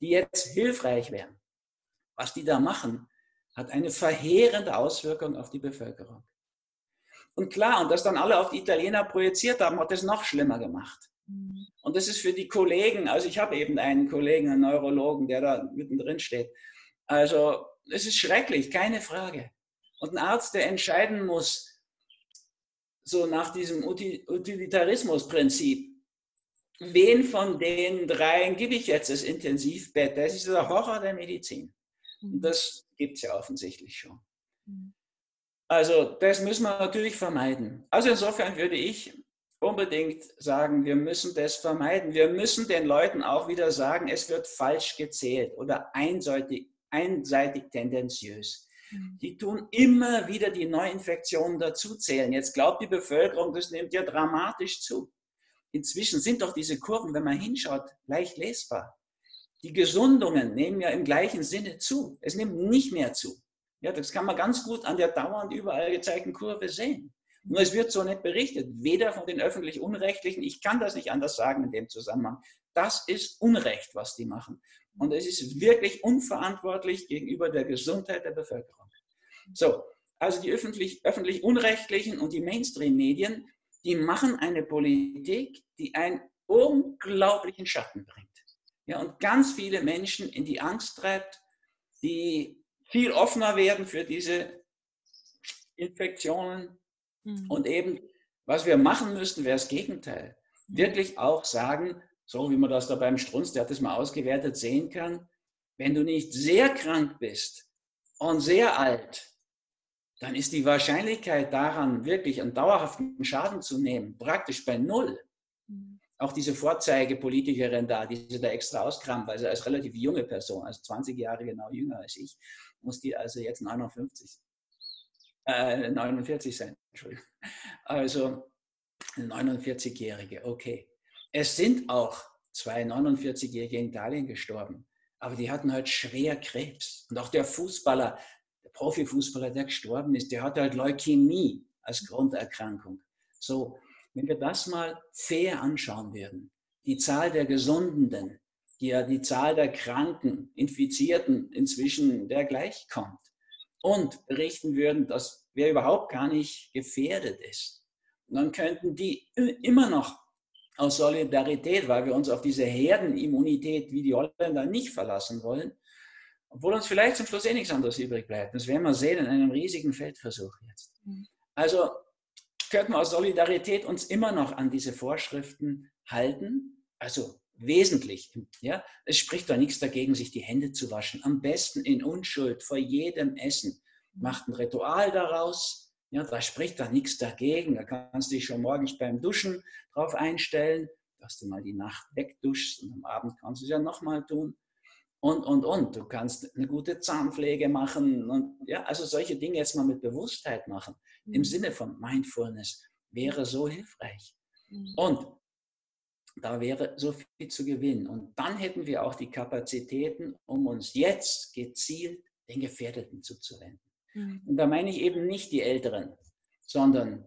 [0.00, 1.40] die jetzt hilfreich wären.
[2.16, 3.08] Was die da machen,
[3.54, 6.24] hat eine verheerende Auswirkung auf die Bevölkerung.
[7.34, 10.58] Und klar, und das dann alle auf die Italiener projiziert haben, hat das noch schlimmer
[10.58, 11.10] gemacht.
[11.26, 11.66] Mhm.
[11.82, 15.40] Und das ist für die Kollegen, also ich habe eben einen Kollegen, einen Neurologen, der
[15.40, 16.50] da mittendrin steht.
[17.06, 19.50] Also es ist schrecklich, keine Frage.
[20.00, 21.80] Und ein Arzt, der entscheiden muss,
[23.04, 25.92] so nach diesem Utilitarismusprinzip.
[26.80, 30.16] Wen von den dreien gebe ich jetzt das Intensivbett?
[30.16, 31.72] Das ist der Horror der Medizin.
[32.22, 34.18] Und das gibt es ja offensichtlich schon.
[35.68, 37.86] Also das müssen wir natürlich vermeiden.
[37.90, 39.24] Also insofern würde ich
[39.60, 42.12] unbedingt sagen, wir müssen das vermeiden.
[42.12, 48.68] Wir müssen den Leuten auch wieder sagen, es wird falsch gezählt oder einseitig, einseitig tendenziös.
[48.90, 49.18] Mhm.
[49.20, 52.32] Die tun immer wieder die Neuinfektionen dazuzählen.
[52.32, 55.10] Jetzt glaubt die Bevölkerung, das nimmt ja dramatisch zu.
[55.72, 58.96] Inzwischen sind doch diese Kurven, wenn man hinschaut, leicht lesbar.
[59.62, 62.18] Die Gesundungen nehmen ja im gleichen Sinne zu.
[62.20, 63.40] Es nimmt nicht mehr zu.
[63.84, 67.12] Ja, das kann man ganz gut an der dauernd überall gezeigten Kurve sehen.
[67.42, 71.36] Nur es wird so nicht berichtet, weder von den öffentlich-unrechtlichen, ich kann das nicht anders
[71.36, 72.38] sagen in dem Zusammenhang.
[72.72, 74.62] Das ist Unrecht, was die machen.
[74.98, 78.88] Und es ist wirklich unverantwortlich gegenüber der Gesundheit der Bevölkerung.
[79.52, 79.82] So,
[80.18, 83.46] also die öffentlich, öffentlich und die Mainstream-Medien,
[83.84, 88.44] die machen eine Politik, die einen unglaublichen Schatten bringt.
[88.86, 91.42] ja, und ganz viele Menschen in die Angst treibt,
[92.02, 92.63] die
[92.94, 94.62] viel offener werden für diese
[95.74, 96.78] Infektionen.
[97.24, 97.50] Mhm.
[97.50, 97.98] Und eben,
[98.46, 100.36] was wir machen müssten, wäre das Gegenteil.
[100.68, 100.76] Mhm.
[100.76, 104.56] Wirklich auch sagen, so wie man das da beim Strunz, der hat das mal ausgewertet,
[104.56, 105.28] sehen kann,
[105.76, 107.68] wenn du nicht sehr krank bist
[108.18, 109.28] und sehr alt,
[110.20, 115.18] dann ist die Wahrscheinlichkeit daran, wirklich einen dauerhaften Schaden zu nehmen, praktisch bei Null.
[115.66, 115.98] Mhm.
[116.18, 120.80] Auch diese Vorzeigepolitikerin da, die sie da extra auskramt, also als relativ junge Person, also
[120.80, 122.38] 20 Jahre genau jünger als ich,
[122.84, 124.38] muss die also jetzt 59,
[125.46, 127.24] äh, 49 sein, Entschuldigung.
[127.84, 128.50] Also
[129.16, 130.88] 49-Jährige, okay.
[131.32, 132.22] Es sind auch
[132.52, 134.86] zwei 49-Jährige in Italien gestorben,
[135.18, 137.06] aber die hatten halt schwer Krebs.
[137.10, 138.18] Und auch der Fußballer,
[138.62, 143.02] der Profifußballer, der gestorben ist, der hatte halt Leukämie als Grunderkrankung.
[143.40, 143.78] So,
[144.14, 146.50] wenn wir das mal fair anschauen würden,
[146.86, 148.43] die Zahl der Gesundenen, die
[148.88, 153.18] ja die Zahl der Kranken, Infizierten inzwischen der gleich kommt,
[153.82, 157.84] und berichten würden, dass wer überhaupt gar nicht gefährdet ist,
[158.28, 159.28] dann könnten die
[159.62, 160.18] immer noch
[160.76, 165.72] aus Solidarität, weil wir uns auf diese Herdenimmunität wie die Holländer nicht verlassen wollen,
[166.48, 168.54] obwohl uns vielleicht zum Schluss eh nichts anderes übrig bleibt.
[168.54, 171.00] Das werden wir sehen in einem riesigen Feldversuch jetzt.
[171.04, 171.26] Mhm.
[171.54, 171.90] Also
[172.70, 178.32] könnten wir aus Solidarität uns immer noch an diese Vorschriften halten, also wesentlich.
[178.60, 178.84] Ja?
[179.04, 181.20] Es spricht da nichts dagegen, sich die Hände zu waschen.
[181.24, 183.80] Am besten in Unschuld vor jedem Essen.
[184.14, 185.92] Macht ein Ritual daraus.
[186.10, 187.74] Ja, da spricht da nichts dagegen.
[187.74, 190.88] Da kannst du dich schon morgens beim Duschen drauf einstellen,
[191.18, 194.56] dass du mal die Nacht wegduschst und am Abend kannst du es ja nochmal tun.
[195.20, 195.96] Und, und, und.
[195.96, 198.30] Du kannst eine gute Zahnpflege machen.
[198.30, 200.94] Und ja, also solche Dinge jetzt mal mit Bewusstheit machen,
[201.24, 201.34] mhm.
[201.34, 204.36] im Sinne von Mindfulness, wäre so hilfreich.
[204.68, 204.94] Mhm.
[204.96, 205.26] Und
[206.36, 208.06] da wäre so viel zu gewinnen.
[208.06, 213.80] Und dann hätten wir auch die Kapazitäten, um uns jetzt gezielt den Gefährdeten zuzuwenden.
[214.14, 214.42] Mhm.
[214.46, 216.14] Und da meine ich eben nicht die Älteren,
[216.66, 217.26] sondern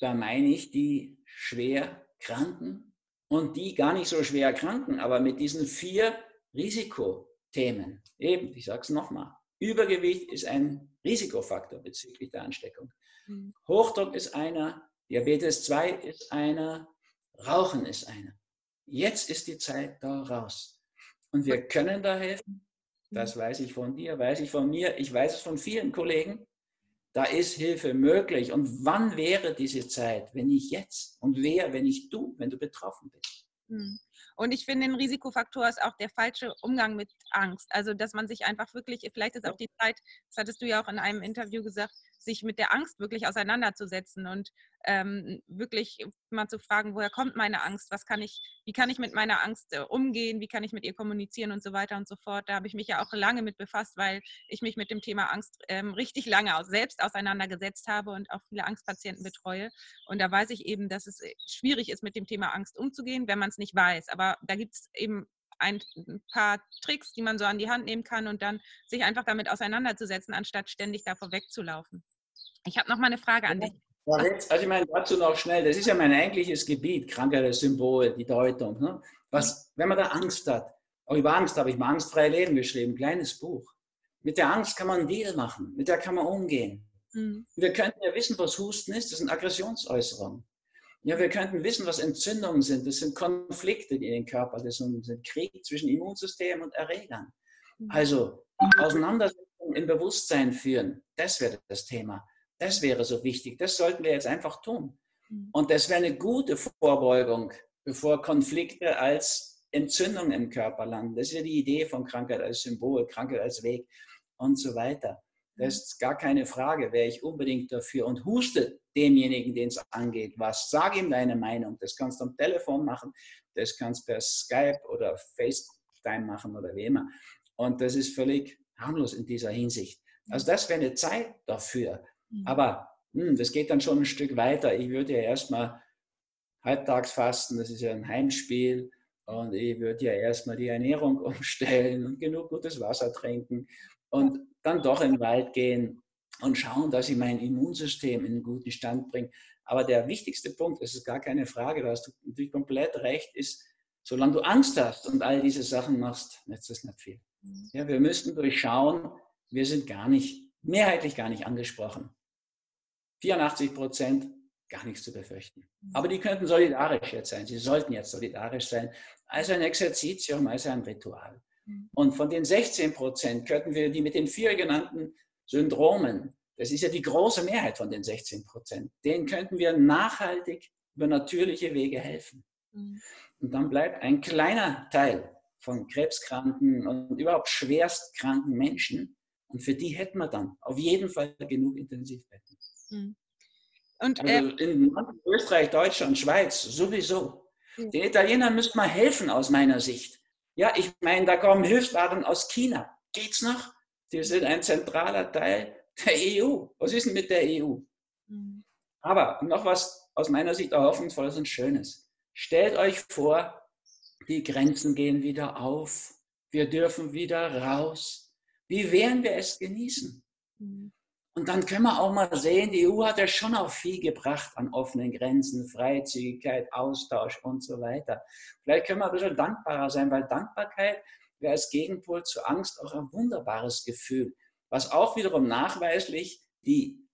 [0.00, 2.92] da meine ich die schwer Kranken
[3.28, 6.18] und die gar nicht so schwer Kranken, aber mit diesen vier
[6.54, 8.02] Risikothemen.
[8.18, 12.90] Eben, ich sage es nochmal, Übergewicht ist ein Risikofaktor bezüglich der Ansteckung.
[13.26, 13.54] Mhm.
[13.68, 16.88] Hochdruck ist einer, Diabetes 2 ist einer,
[17.46, 18.32] Rauchen ist einer.
[18.86, 20.80] Jetzt ist die Zeit da raus.
[21.32, 22.66] Und wir können da helfen.
[23.10, 26.46] Das weiß ich von dir, weiß ich von mir, ich weiß es von vielen Kollegen.
[27.12, 28.52] Da ist Hilfe möglich.
[28.52, 31.16] Und wann wäre diese Zeit, wenn nicht jetzt?
[31.20, 33.46] Und wer, wenn nicht du, wenn du betroffen bist?
[33.66, 33.98] Mhm.
[34.36, 37.68] Und ich finde, ein Risikofaktor ist auch der falsche Umgang mit Angst.
[37.70, 40.82] Also, dass man sich einfach wirklich, vielleicht ist auch die Zeit, das hattest du ja
[40.82, 44.50] auch in einem Interview gesagt, sich mit der Angst wirklich auseinanderzusetzen und
[44.84, 45.98] ähm, wirklich
[46.30, 49.42] mal zu fragen, woher kommt meine Angst, was kann ich, wie kann ich mit meiner
[49.42, 52.48] Angst äh, umgehen, wie kann ich mit ihr kommunizieren und so weiter und so fort.
[52.48, 55.26] Da habe ich mich ja auch lange mit befasst, weil ich mich mit dem Thema
[55.32, 59.70] Angst ähm, richtig lange aus, selbst auseinandergesetzt habe und auch viele Angstpatienten betreue.
[60.06, 63.28] Und da weiß ich eben, dass es äh, schwierig ist, mit dem Thema Angst umzugehen,
[63.28, 64.08] wenn man es nicht weiß.
[64.08, 65.26] Aber da gibt es eben
[65.58, 65.82] ein
[66.32, 69.50] paar Tricks, die man so an die Hand nehmen kann und dann sich einfach damit
[69.50, 72.02] auseinanderzusetzen, anstatt ständig davor wegzulaufen.
[72.64, 73.72] Ich habe noch mal eine Frage an dich.
[74.14, 78.80] Also ich meine dazu noch schnell, das ist ja mein eigentliches Gebiet, Krankheitssymbol, die Deutung.
[78.80, 79.00] Ne?
[79.30, 80.74] Was, wenn man da Angst hat,
[81.06, 83.72] auch über Angst habe ich mal Angstfreie Leben geschrieben, kleines Buch.
[84.22, 86.86] Mit der Angst kann man einen Deal machen, mit der kann man umgehen.
[87.12, 87.46] Mhm.
[87.56, 90.44] Wir könnten ja wissen, was Husten ist, das sind Aggressionsäußerungen.
[91.02, 95.06] Ja, wir könnten wissen, was Entzündungen sind, das sind Konflikte, in den Körper, das sind
[95.26, 97.32] Krieg zwischen Immunsystem und Erregern.
[97.78, 97.90] Mhm.
[97.90, 98.44] Also
[98.78, 102.24] Auseinandersetzungen im Bewusstsein führen, das wäre das Thema.
[102.60, 103.58] Das wäre so wichtig.
[103.58, 104.98] Das sollten wir jetzt einfach tun.
[105.30, 105.48] Mhm.
[105.52, 107.52] Und das wäre eine gute Vorbeugung,
[107.84, 111.16] bevor Konflikte als Entzündung im Körper landen.
[111.16, 113.88] Das ist ja die Idee von Krankheit als Symbol, Krankheit als Weg
[114.36, 115.22] und so weiter.
[115.56, 120.34] Das ist gar keine Frage, wäre ich unbedingt dafür und huste demjenigen, den es angeht,
[120.36, 120.70] was.
[120.70, 121.76] Sag ihm deine Meinung.
[121.80, 123.12] Das kannst du am Telefon machen,
[123.54, 127.08] das kannst du per Skype oder FaceTime machen oder wie immer.
[127.56, 130.00] Und das ist völlig harmlos in dieser Hinsicht.
[130.30, 132.02] Also das wäre eine Zeit dafür.
[132.30, 132.46] Mhm.
[132.46, 134.76] Aber hm, das geht dann schon ein Stück weiter.
[134.76, 135.80] Ich würde ja erstmal
[136.62, 138.90] halbtags fasten, das ist ja ein Heimspiel.
[139.26, 143.66] Und ich würde ja erstmal die Ernährung umstellen und genug gutes Wasser trinken
[144.10, 146.02] und dann doch in den Wald gehen
[146.42, 149.30] und schauen, dass ich mein Immunsystem in einen guten Stand bringe.
[149.64, 153.30] Aber der wichtigste Punkt, das ist gar keine Frage, da hast du natürlich komplett recht,
[153.34, 153.64] ist,
[154.02, 157.20] solange du Angst hast und all diese Sachen machst, nützt das nicht viel.
[157.42, 157.70] Mhm.
[157.72, 159.10] Ja, wir müssten durchschauen,
[159.50, 162.10] wir sind gar nicht, mehrheitlich gar nicht angesprochen.
[163.20, 164.26] 84 Prozent
[164.68, 165.68] gar nichts zu befürchten.
[165.80, 165.90] Mhm.
[165.94, 167.46] Aber die könnten solidarisch jetzt sein.
[167.46, 168.90] Sie sollten jetzt solidarisch sein.
[169.26, 171.40] Also ein Exerzitium, also ein Ritual.
[171.66, 171.90] Mhm.
[171.94, 175.14] Und von den 16 Prozent könnten wir die mit den vier genannten
[175.46, 180.70] Syndromen, das ist ja die große Mehrheit von den 16 Prozent, denen könnten wir nachhaltig
[180.94, 182.44] über natürliche Wege helfen.
[182.72, 183.00] Mhm.
[183.40, 189.16] Und dann bleibt ein kleiner Teil von krebskranken und überhaupt schwerstkranken Menschen.
[189.48, 192.58] Und für die hätten wir dann auf jeden Fall genug Intensivbetten.
[192.90, 193.16] Mhm.
[194.00, 197.50] Und, äh, also in Österreich, Deutschland, Schweiz sowieso.
[197.76, 197.90] Mhm.
[197.90, 200.20] Den Italienern müsste man helfen aus meiner Sicht.
[200.54, 202.90] Ja, ich meine, da kommen Hilfswaren aus China.
[203.12, 203.72] Geht's noch?
[204.12, 206.66] Die sind ein zentraler Teil der EU.
[206.78, 207.76] Was ist denn mit der EU?
[208.26, 208.64] Mhm.
[209.02, 212.10] Aber noch was aus meiner Sicht hoffnungsvolles und Schönes.
[212.34, 213.60] Stellt euch vor,
[214.28, 216.14] die Grenzen gehen wieder auf.
[216.50, 218.32] Wir dürfen wieder raus.
[218.68, 220.22] Wie werden wir es genießen?
[220.58, 220.92] Mhm.
[221.40, 224.52] Und dann können wir auch mal sehen, die EU hat ja schon auch viel gebracht
[224.56, 228.22] an offenen Grenzen, Freizügigkeit, Austausch und so weiter.
[228.62, 231.02] Vielleicht können wir ein bisschen dankbarer sein, weil Dankbarkeit
[231.38, 234.36] wäre als Gegenpol zu Angst auch ein wunderbares Gefühl,
[234.68, 237.08] was auch wiederum nachweislich die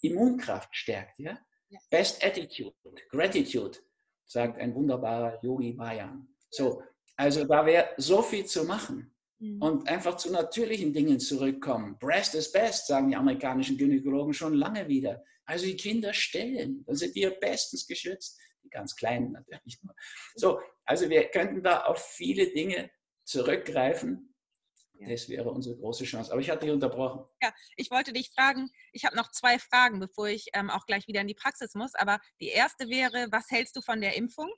[0.00, 1.20] Immunkraft stärkt.
[1.20, 1.38] Ja?
[1.68, 1.78] ja.
[1.90, 2.74] Best Attitude,
[3.08, 3.78] Gratitude,
[4.26, 6.26] sagt ein wunderbarer Yogi Bayan.
[6.50, 6.82] So,
[7.16, 9.14] also da wäre so viel zu machen.
[9.40, 9.62] Mhm.
[9.62, 11.98] Und einfach zu natürlichen Dingen zurückkommen.
[11.98, 15.24] Breast is best, sagen die amerikanischen Gynäkologen schon lange wieder.
[15.46, 18.38] Also die Kinder stillen, dann sind die ja bestens geschützt.
[18.62, 19.94] Die ganz Kleinen natürlich nur.
[20.34, 22.90] So, also wir könnten da auf viele Dinge
[23.24, 24.34] zurückgreifen.
[25.08, 26.30] Das wäre unsere große Chance.
[26.30, 27.24] Aber ich hatte dich unterbrochen.
[27.42, 31.08] Ja, ich wollte dich fragen, ich habe noch zwei Fragen, bevor ich ähm, auch gleich
[31.08, 31.94] wieder in die Praxis muss.
[31.94, 34.52] Aber die erste wäre, was hältst du von der Impfung?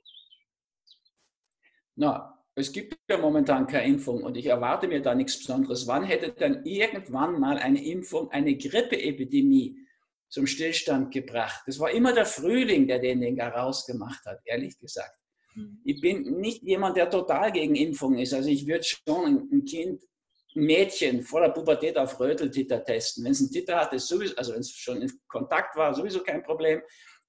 [1.95, 5.87] Na, es gibt ja momentan keine Impfung und ich erwarte mir da nichts Besonderes.
[5.87, 9.77] Wann hätte dann irgendwann mal eine Impfung eine Grippeepidemie
[10.29, 11.63] zum Stillstand gebracht?
[11.65, 15.15] Das war immer der Frühling, der den Ding rausgemacht hat, ehrlich gesagt.
[15.55, 15.81] Mhm.
[15.83, 18.33] Ich bin nicht jemand, der total gegen Impfung ist.
[18.33, 20.03] Also ich würde schon ein Kind,
[20.55, 23.25] ein Mädchen vor der Pubertät auf Röteltitter testen.
[23.25, 26.21] Wenn es einen Titter hat, ist sowieso, also wenn es schon in Kontakt war, sowieso
[26.21, 26.81] kein Problem.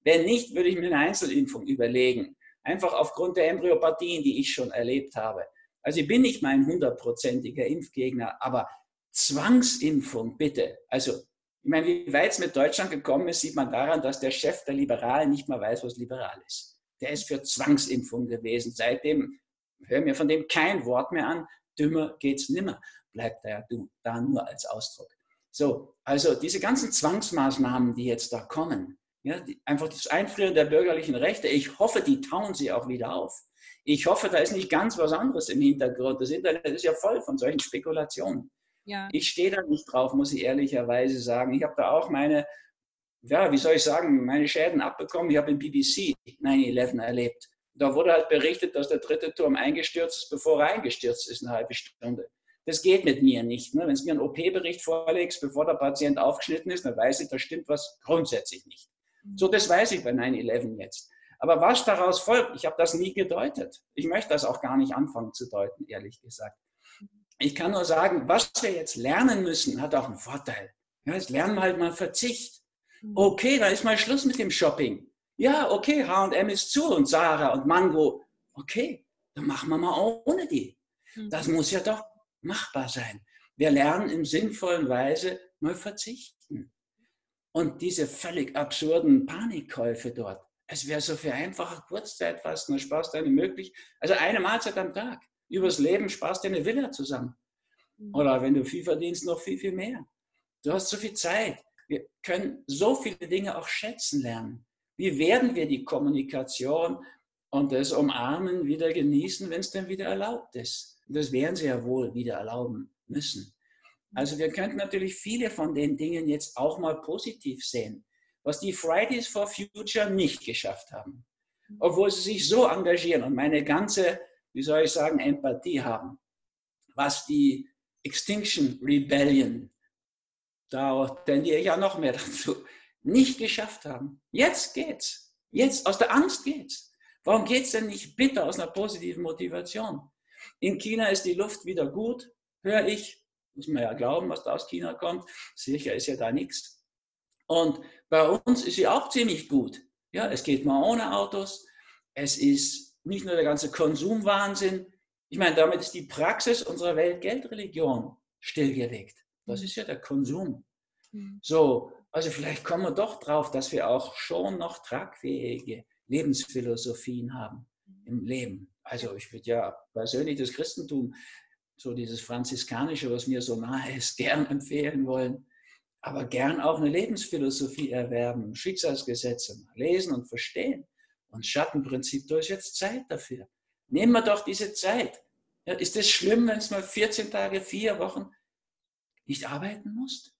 [0.03, 2.35] Wenn nicht, würde ich mir eine Einzelimpfung überlegen.
[2.65, 5.45] Einfach aufgrund der Embryopathien, die ich schon erlebt habe.
[5.83, 8.67] Also ich bin nicht mein hundertprozentiger Impfgegner, aber
[9.11, 10.79] Zwangsimpfung, bitte.
[10.89, 14.31] Also, ich meine, wie weit es mit Deutschland gekommen ist, sieht man daran, dass der
[14.31, 16.79] Chef der Liberalen nicht mal weiß, was liberal ist.
[17.01, 18.71] Der ist für Zwangsimpfung gewesen.
[18.71, 19.39] Seitdem
[19.85, 21.47] hören wir von dem kein Wort mehr an.
[21.77, 22.81] Dümmer geht's nimmer.
[23.13, 23.63] Bleibt da ja
[24.03, 25.09] da nur als Ausdruck.
[25.51, 30.65] So, also diese ganzen Zwangsmaßnahmen, die jetzt da kommen, ja, die, einfach das Einfrieren der
[30.65, 31.47] bürgerlichen Rechte.
[31.47, 33.35] Ich hoffe, die tauen sie auch wieder auf.
[33.83, 36.21] Ich hoffe, da ist nicht ganz was anderes im Hintergrund.
[36.21, 38.51] Das Internet ist ja voll von solchen Spekulationen.
[38.85, 39.09] Ja.
[39.11, 41.55] Ich stehe da nicht drauf, muss ich ehrlicherweise sagen.
[41.55, 42.45] Ich habe da auch meine,
[43.23, 45.31] ja, wie soll ich sagen, meine Schäden abbekommen.
[45.31, 46.13] Ich habe im BBC
[46.43, 47.49] 9-11 erlebt.
[47.73, 51.51] Da wurde halt berichtet, dass der dritte Turm eingestürzt ist, bevor er eingestürzt ist, eine
[51.51, 52.27] halbe Stunde.
[52.65, 53.73] Das geht mit mir nicht.
[53.73, 53.87] Ne?
[53.87, 57.39] Wenn du mir einen OP-Bericht vorlegst, bevor der Patient aufgeschnitten ist, dann weiß ich, da
[57.39, 58.87] stimmt was grundsätzlich nicht.
[59.35, 61.11] So, das weiß ich bei 9-11 jetzt.
[61.39, 63.81] Aber was daraus folgt, ich habe das nie gedeutet.
[63.93, 66.57] Ich möchte das auch gar nicht anfangen zu deuten, ehrlich gesagt.
[67.39, 70.73] Ich kann nur sagen, was wir jetzt lernen müssen, hat auch einen Vorteil.
[71.05, 72.61] Ja, jetzt lernen wir halt mal Verzicht.
[73.13, 75.11] Okay, da ist mal Schluss mit dem Shopping.
[75.37, 78.23] Ja, okay, H&M ist zu und Sarah und Mango.
[78.53, 79.05] Okay,
[79.35, 80.79] dann machen wir mal ohne die.
[81.29, 82.03] Das muss ja doch
[82.41, 83.21] machbar sein.
[83.57, 86.71] Wir lernen in sinnvollen Weise mal verzichten.
[87.55, 90.45] Und diese völlig absurden Panikkäufe dort.
[90.67, 94.93] Es wäre so für einfache Kurzzeitfasten, dann sparst du eine möglich, also eine Mahlzeit am
[94.93, 95.21] Tag.
[95.47, 97.33] Übers Leben sparst du eine Villa zusammen.
[97.95, 98.13] Mhm.
[98.13, 100.05] Oder wenn du viel verdienst, noch viel, viel mehr.
[100.65, 101.63] Du hast so viel Zeit.
[101.87, 104.65] Wir können so viele Dinge auch schätzen lernen.
[104.97, 107.05] Wie werden wir die Kommunikation
[107.51, 110.99] und das Umarmen wieder genießen, wenn es denn wieder erlaubt ist?
[111.07, 113.54] Und das werden sie ja wohl wieder erlauben müssen.
[114.15, 118.05] Also wir könnten natürlich viele von den Dingen jetzt auch mal positiv sehen,
[118.43, 121.25] was die Fridays for Future nicht geschafft haben,
[121.79, 124.21] obwohl sie sich so engagieren und meine ganze,
[124.53, 126.17] wie soll ich sagen, Empathie haben,
[126.95, 127.69] was die
[128.03, 129.69] Extinction Rebellion,
[130.69, 132.55] da tendiere ich ja noch mehr dazu,
[133.03, 134.21] nicht geschafft haben.
[134.31, 135.35] Jetzt geht's.
[135.51, 136.91] Jetzt, aus der Angst geht's.
[137.23, 140.01] Warum geht's denn nicht bitte aus einer positiven Motivation?
[140.59, 143.24] In China ist die Luft wieder gut, höre ich,
[143.55, 145.29] muss man ja glauben, was da aus China kommt.
[145.55, 146.83] Sicher ist ja da nichts.
[147.47, 147.79] Und
[148.09, 149.81] bei uns ist sie auch ziemlich gut.
[150.11, 151.65] Ja, es geht mal ohne Autos.
[152.13, 154.85] Es ist nicht nur der ganze Konsumwahnsinn.
[155.29, 159.17] Ich meine, damit ist die Praxis unserer Weltgeldreligion stillgelegt.
[159.45, 160.65] Das ist ja der Konsum.
[161.11, 161.39] Mhm.
[161.41, 167.67] So, Also vielleicht kommen wir doch drauf, dass wir auch schon noch tragfähige Lebensphilosophien haben
[168.05, 168.73] im Leben.
[168.83, 171.13] Also ich würde ja persönlich das Christentum,
[171.77, 175.45] so dieses Franziskanische, was mir so nahe ist, gern empfehlen wollen,
[176.01, 180.85] aber gern auch eine Lebensphilosophie erwerben, Schicksalsgesetze lesen und verstehen.
[181.29, 183.47] Und Schattenprinzip, da ist jetzt Zeit dafür.
[183.87, 185.21] Nehmen wir doch diese Zeit.
[185.65, 188.29] Ja, ist es schlimm, wenn es mal 14 Tage, vier Wochen
[189.25, 190.35] nicht arbeiten musst?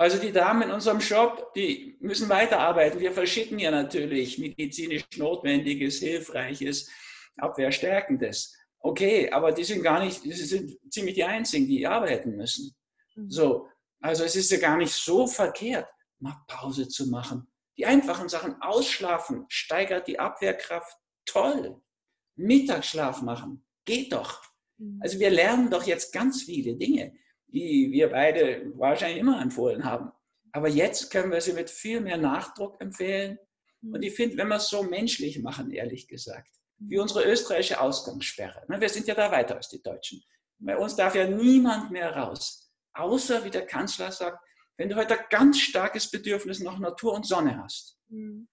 [0.00, 3.00] Also die Damen in unserem Shop, die müssen weiterarbeiten.
[3.00, 6.90] Wir verschicken ja natürlich medizinisch Notwendiges, Hilfreiches,
[7.36, 8.56] Abwehrstärkendes.
[8.80, 12.74] Okay, aber die sind gar nicht, die sind ziemlich die Einzigen, die arbeiten müssen.
[13.16, 13.30] Mhm.
[13.30, 13.68] So,
[14.00, 15.88] also es ist ja gar nicht so verkehrt,
[16.20, 17.50] mal Pause zu machen.
[17.76, 20.96] Die einfachen Sachen ausschlafen, steigert die Abwehrkraft.
[21.24, 21.80] Toll.
[22.36, 24.42] Mittagsschlaf machen, geht doch.
[24.78, 25.00] Mhm.
[25.02, 27.14] Also wir lernen doch jetzt ganz viele Dinge,
[27.48, 30.12] die wir beide wahrscheinlich immer empfohlen haben.
[30.52, 33.38] Aber jetzt können wir sie mit viel mehr Nachdruck empfehlen.
[33.80, 33.94] Mhm.
[33.94, 37.02] Und ich finde, wenn wir es so menschlich machen, ehrlich gesagt, wie mhm.
[37.02, 38.64] unsere österreichische Ausgangssperre.
[38.68, 40.22] Ne, wir sind ja da weiter als die Deutschen.
[40.58, 42.72] Bei uns darf ja niemand mehr raus.
[42.94, 44.42] Außer, wie der Kanzler sagt,
[44.76, 47.98] wenn du heute ein ganz starkes Bedürfnis nach Natur und Sonne hast,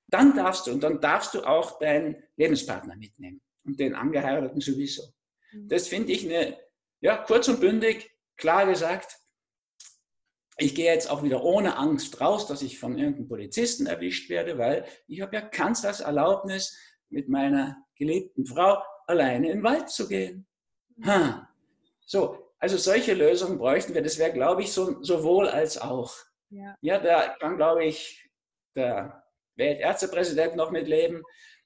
[0.08, 5.04] dann darfst du und dann darfst du auch deinen Lebenspartner mitnehmen und den Angeheirateten sowieso.
[5.52, 5.70] Mhm.
[5.70, 6.60] Das finde ich eine,
[7.00, 9.18] ja, kurz und bündig, klar gesagt.
[10.58, 14.58] Ich gehe jetzt auch wieder ohne Angst raus, dass ich von irgendeinem Polizisten erwischt werde,
[14.58, 16.78] weil ich habe ja Kanzlers Erlaubnis,
[17.10, 20.48] mit meiner geliebten Frau alleine in den Wald zu gehen.
[20.98, 21.06] Mhm.
[21.06, 21.50] Ha.
[22.02, 24.02] So, also solche Lösungen bräuchten wir.
[24.02, 26.14] Das wäre, glaube ich, so, sowohl als auch.
[26.50, 28.30] Ja, ja da kann, glaube ich,
[28.76, 29.24] der
[29.56, 31.24] Weltärztepräsident noch mitleben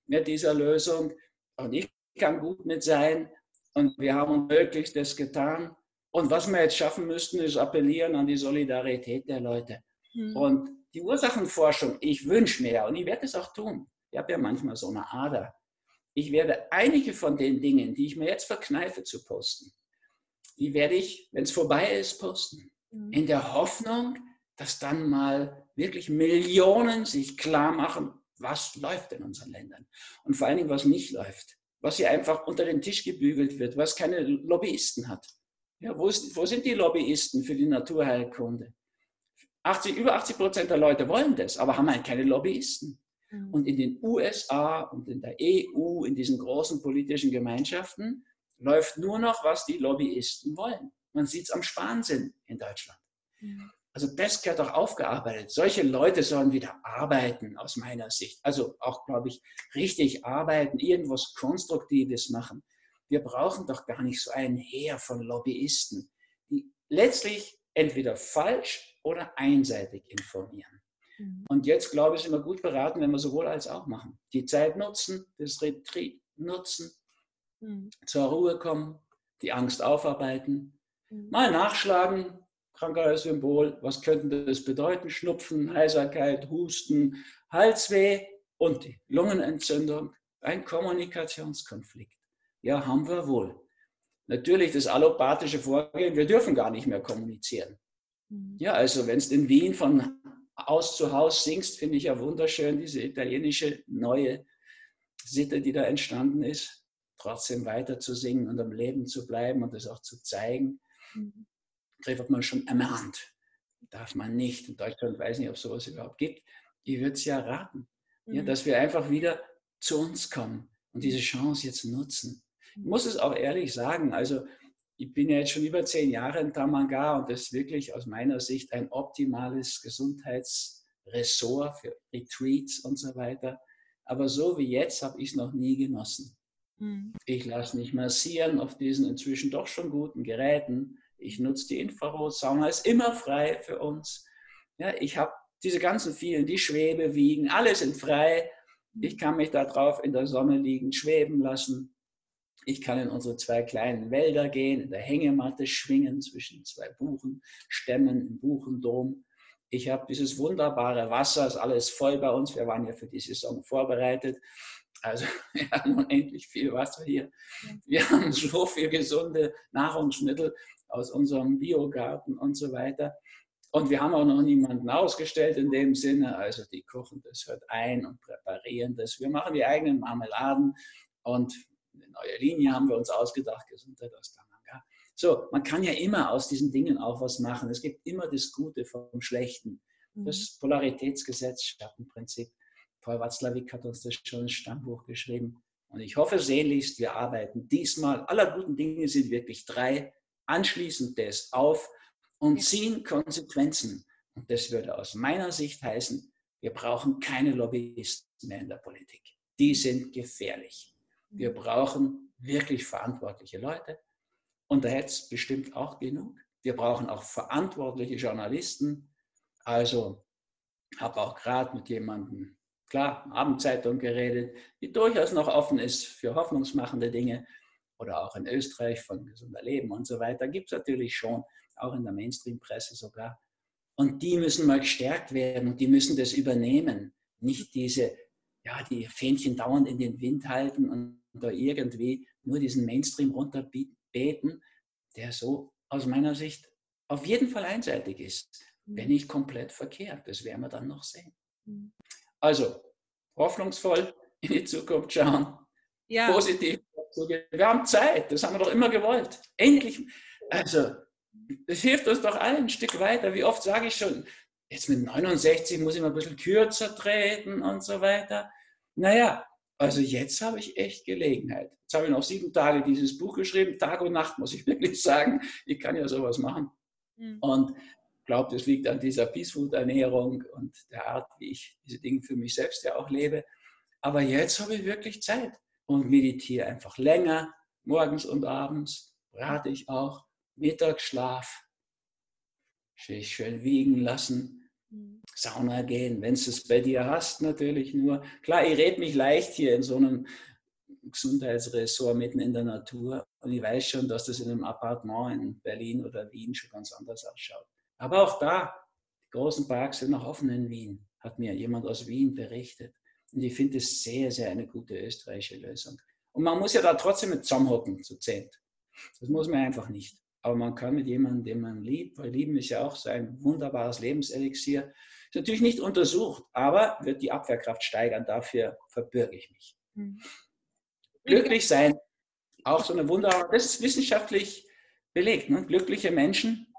[0.07, 1.13] mit dieser Lösung.
[1.57, 3.29] Und ich kann gut mit sein.
[3.73, 5.75] Und wir haben Möglichstes getan.
[6.11, 9.83] Und was wir jetzt schaffen müssten, ist appellieren an die Solidarität der Leute.
[10.13, 10.35] Mhm.
[10.35, 14.38] Und die Ursachenforschung, ich wünsche mir, und ich werde es auch tun, ich habe ja
[14.38, 15.53] manchmal so eine Ader,
[16.14, 19.72] ich werde einige von den Dingen, die ich mir jetzt verkneife zu posten,
[20.57, 22.72] die werde ich, wenn es vorbei ist, posten.
[22.91, 23.14] Mhm.
[23.14, 24.18] In der Hoffnung,
[24.57, 29.88] dass dann mal wirklich Millionen sich klar machen, was läuft in unseren Ländern
[30.24, 33.78] und vor allen Dingen, was nicht läuft, was hier einfach unter den Tisch gebügelt wird,
[33.78, 35.26] was keine Lobbyisten hat.
[35.80, 38.74] Ja, wo, ist, wo sind die Lobbyisten für die Naturheilkunde?
[39.64, 42.99] 80, über 80 Prozent der Leute wollen das, aber haben halt keine Lobbyisten.
[43.32, 43.53] Mhm.
[43.53, 48.25] Und in den USA und in der EU, in diesen großen politischen Gemeinschaften,
[48.57, 50.91] läuft nur noch, was die Lobbyisten wollen.
[51.13, 52.99] Man sieht es am Spansinn in Deutschland.
[53.39, 53.71] Mhm.
[53.93, 55.51] Also das gehört doch aufgearbeitet.
[55.51, 58.39] Solche Leute sollen wieder arbeiten, aus meiner Sicht.
[58.43, 59.41] Also auch, glaube ich,
[59.73, 62.63] richtig arbeiten, irgendwas Konstruktives machen.
[63.09, 66.09] Wir brauchen doch gar nicht so ein Heer von Lobbyisten,
[66.49, 70.78] die letztlich entweder falsch oder einseitig informieren.
[71.20, 71.45] Mhm.
[71.49, 74.17] Und jetzt, glaube ich, sind wir gut beraten, wenn wir sowohl als auch machen.
[74.34, 76.91] Die Zeit nutzen, das Retreat nutzen,
[77.59, 77.89] mhm.
[78.05, 78.99] zur Ruhe kommen,
[79.41, 81.30] die Angst aufarbeiten, mhm.
[81.30, 82.39] mal nachschlagen,
[82.74, 83.78] Krankheitssymbol.
[83.82, 85.09] Was könnte das bedeuten?
[85.09, 88.26] Schnupfen, Heiserkeit, Husten, Halsweh
[88.57, 90.13] und Lungenentzündung.
[90.41, 92.17] Ein Kommunikationskonflikt.
[92.61, 93.59] Ja, haben wir wohl.
[94.28, 97.78] Natürlich das allopathische Vorgehen, wir dürfen gar nicht mehr kommunizieren.
[98.30, 98.55] Mhm.
[98.59, 100.18] Ja, also wenn es in Wien von
[100.68, 104.45] Haus zu Haus singst, finde ich ja wunderschön, diese italienische neue
[105.24, 106.86] Sitte, die da entstanden ist,
[107.18, 110.80] trotzdem weiter zu singen und am Leben zu bleiben und das auch zu zeigen.
[111.14, 111.45] Mhm
[112.05, 113.34] wird man schon ermahnt.
[113.89, 114.70] Darf man nicht.
[114.70, 116.41] In Deutschland weiß ich nicht, ob es sowas überhaupt gibt.
[116.84, 117.88] Ich würde es ja raten,
[118.26, 118.36] mhm.
[118.36, 119.41] ja, dass wir einfach wieder
[119.80, 122.43] zu uns kommen und diese Chance jetzt nutzen.
[122.76, 124.45] Ich muss es auch ehrlich sagen, also
[125.00, 128.06] ich bin ja jetzt schon über zehn Jahre in Tamanga und das ist wirklich aus
[128.06, 133.62] meiner Sicht ein optimales Gesundheitsressort für Retreats und so weiter.
[134.04, 136.36] Aber so wie jetzt habe ich es noch nie genossen.
[136.80, 137.14] Mhm.
[137.26, 140.97] Ich lasse mich massieren auf diesen inzwischen doch schon guten Geräten.
[141.18, 144.26] Ich nutze die Infrarotsauna, ist immer frei für uns.
[144.80, 145.32] Ja, ich habe
[145.64, 148.52] diese ganzen vielen, die Schwebe wiegen, alle sind frei.
[149.00, 151.95] Ich kann mich da drauf in der Sonne liegen, schweben lassen.
[152.66, 158.28] Ich kann in unsere zwei kleinen Wälder gehen, in der Hängematte schwingen zwischen zwei Buchenstämmen
[158.28, 159.26] im Buchendom.
[159.70, 162.55] Ich habe dieses wunderbare Wasser, ist alles voll bei uns.
[162.55, 164.38] Wir waren ja für die Saison vorbereitet.
[165.01, 167.32] Also wir haben unendlich viel Wasser hier.
[167.86, 170.53] Wir haben so viel gesunde Nahrungsmittel
[170.89, 173.16] aus unserem Biogarten und so weiter.
[173.72, 176.36] Und wir haben auch noch niemanden ausgestellt in dem Sinne.
[176.36, 179.20] Also die kochen das halt ein und präparieren das.
[179.20, 180.74] Wir machen die eigenen Marmeladen
[181.22, 181.53] und
[182.02, 184.86] eine neue Linie haben wir uns ausgedacht, Gesundheit aus Tamanga.
[185.16, 187.70] So, man kann ja immer aus diesen Dingen auch was machen.
[187.70, 189.82] Es gibt immer das Gute vom Schlechten.
[190.14, 190.26] Mhm.
[190.26, 192.50] Das Polaritätsgesetz, Schattenprinzip.
[193.02, 195.62] Paul Watzlawick hat uns das schon ins Stammbuch geschrieben.
[195.89, 200.14] Und ich hoffe sehnlichst, wir arbeiten diesmal, aller guten Dinge sind wirklich drei,
[200.45, 201.89] anschließend das auf
[202.38, 204.06] und ziehen Konsequenzen.
[204.36, 206.32] Und das würde aus meiner Sicht heißen,
[206.62, 209.22] wir brauchen keine Lobbyisten mehr in der Politik.
[209.58, 210.95] Die sind gefährlich.
[211.30, 213.99] Wir brauchen wirklich verantwortliche Leute.
[214.67, 216.38] Und da hätte es bestimmt auch genug.
[216.61, 219.09] Wir brauchen auch verantwortliche Journalisten.
[219.63, 220.23] Also
[220.97, 222.57] habe auch gerade mit jemandem
[222.89, 227.45] klar, Abendzeitung geredet, die durchaus noch offen ist für hoffnungsmachende Dinge
[227.99, 231.43] oder auch in Österreich von gesunder Leben und so weiter, gibt es natürlich schon,
[231.75, 233.41] auch in der Mainstream-Presse sogar.
[233.95, 237.13] Und die müssen mal gestärkt werden und die müssen das übernehmen.
[237.39, 238.17] Nicht diese,
[238.66, 244.62] ja, die Fähnchen dauernd in den Wind halten und da irgendwie nur diesen Mainstream runterbeten,
[245.16, 246.70] der so aus meiner Sicht
[247.07, 249.14] auf jeden Fall einseitig ist, wenn mhm.
[249.14, 250.28] nicht komplett verkehrt.
[250.28, 251.34] Das werden wir dann noch sehen.
[251.66, 251.91] Mhm.
[252.39, 252.84] Also
[253.38, 255.57] hoffnungsvoll in die Zukunft schauen,
[256.07, 256.32] ja.
[256.32, 256.80] positiv.
[257.51, 259.41] Wir haben Zeit, das haben wir doch immer gewollt.
[259.57, 260.05] Endlich,
[260.49, 260.93] also
[261.66, 263.34] das hilft uns doch allen ein Stück weiter.
[263.34, 264.26] Wie oft sage ich schon,
[264.70, 268.49] jetzt mit 69 muss ich mal ein bisschen kürzer treten und so weiter.
[268.95, 269.45] Naja,
[269.78, 271.72] also jetzt habe ich echt Gelegenheit.
[271.82, 275.01] Jetzt habe ich noch sieben Tage dieses Buch geschrieben, Tag und Nacht, muss ich wirklich
[275.01, 275.41] sagen.
[275.65, 276.70] Ich kann ja sowas machen.
[277.17, 277.38] Mhm.
[277.39, 277.74] Und
[278.30, 282.53] glaube, das liegt an dieser Peace-Food-Ernährung und der Art, wie ich diese Dinge für mich
[282.53, 283.43] selbst ja auch lebe.
[284.01, 285.57] Aber jetzt habe ich wirklich Zeit
[285.88, 287.51] und meditiere einfach länger,
[287.86, 291.63] morgens und abends, rate ich auch, Mittagsschlaf,
[292.95, 294.59] sich schön wiegen lassen.
[295.35, 298.23] Sauna gehen, wenn du es bei dir hast, natürlich nur.
[298.41, 300.27] Klar, ich rede mich leicht hier in so einem
[301.03, 305.59] Gesundheitsressort mitten in der Natur und ich weiß schon, dass das in einem Appartement in
[305.61, 307.65] Berlin oder Wien schon ganz anders ausschaut.
[307.97, 308.73] Aber auch da,
[309.27, 312.95] die großen Parks sind noch offen in Wien, hat mir jemand aus Wien berichtet.
[313.31, 315.99] Und ich finde es sehr, sehr eine gute österreichische Lösung.
[316.31, 318.59] Und man muss ja da trotzdem mit zusammenhocken, zu zehnt.
[319.19, 320.17] Das muss man einfach nicht.
[320.41, 323.43] Aber man kann mit jemandem, den man liebt, weil Lieben ist ja auch so ein
[323.43, 324.93] wunderbares Lebenselixier,
[325.29, 328.25] ist natürlich nicht untersucht, aber wird die Abwehrkraft steigern.
[328.25, 329.77] Dafür verbürge ich mich.
[329.95, 330.19] Mhm.
[331.25, 331.97] Glücklich sein,
[332.63, 334.67] auch so eine wunderbare, das ist wissenschaftlich
[335.13, 335.49] belegt.
[335.49, 335.65] Ne?
[335.65, 336.73] Glückliche Menschen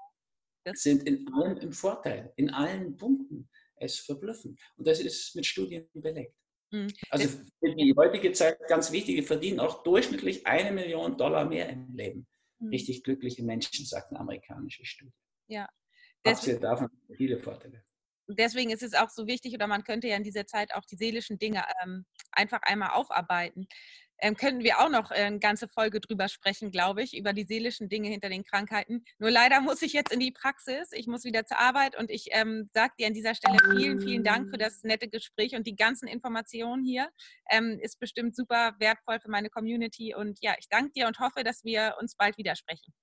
[0.73, 3.49] sind in allem im Vorteil, in allen Punkten.
[3.75, 4.57] Es verblüffen.
[4.77, 6.35] Und das ist mit Studien belegt.
[6.71, 6.87] Mhm.
[7.09, 11.69] Also für die heutige Zeit ganz wichtig, die verdienen auch durchschnittlich eine Million Dollar mehr
[11.69, 12.27] im Leben.
[12.61, 12.69] Mhm.
[12.69, 15.13] Richtig glückliche Menschen, sagt eine amerikanische Studie.
[15.47, 15.67] Ja.
[16.23, 17.83] Abgesehen davon viele Vorteile.
[18.27, 20.95] Deswegen ist es auch so wichtig, oder man könnte ja in dieser Zeit auch die
[20.95, 23.67] seelischen Dinge ähm, einfach einmal aufarbeiten
[24.21, 27.43] ähm, könnten wir auch noch äh, eine ganze Folge drüber sprechen, glaube ich, über die
[27.43, 29.03] seelischen Dinge hinter den Krankheiten.
[29.17, 30.91] Nur leider muss ich jetzt in die Praxis.
[30.93, 34.23] Ich muss wieder zur Arbeit und ich ähm, sage dir an dieser Stelle vielen, vielen
[34.23, 37.09] Dank für das nette Gespräch und die ganzen Informationen hier.
[37.49, 41.43] Ähm, ist bestimmt super wertvoll für meine Community und ja, ich danke dir und hoffe,
[41.43, 42.93] dass wir uns bald wieder sprechen.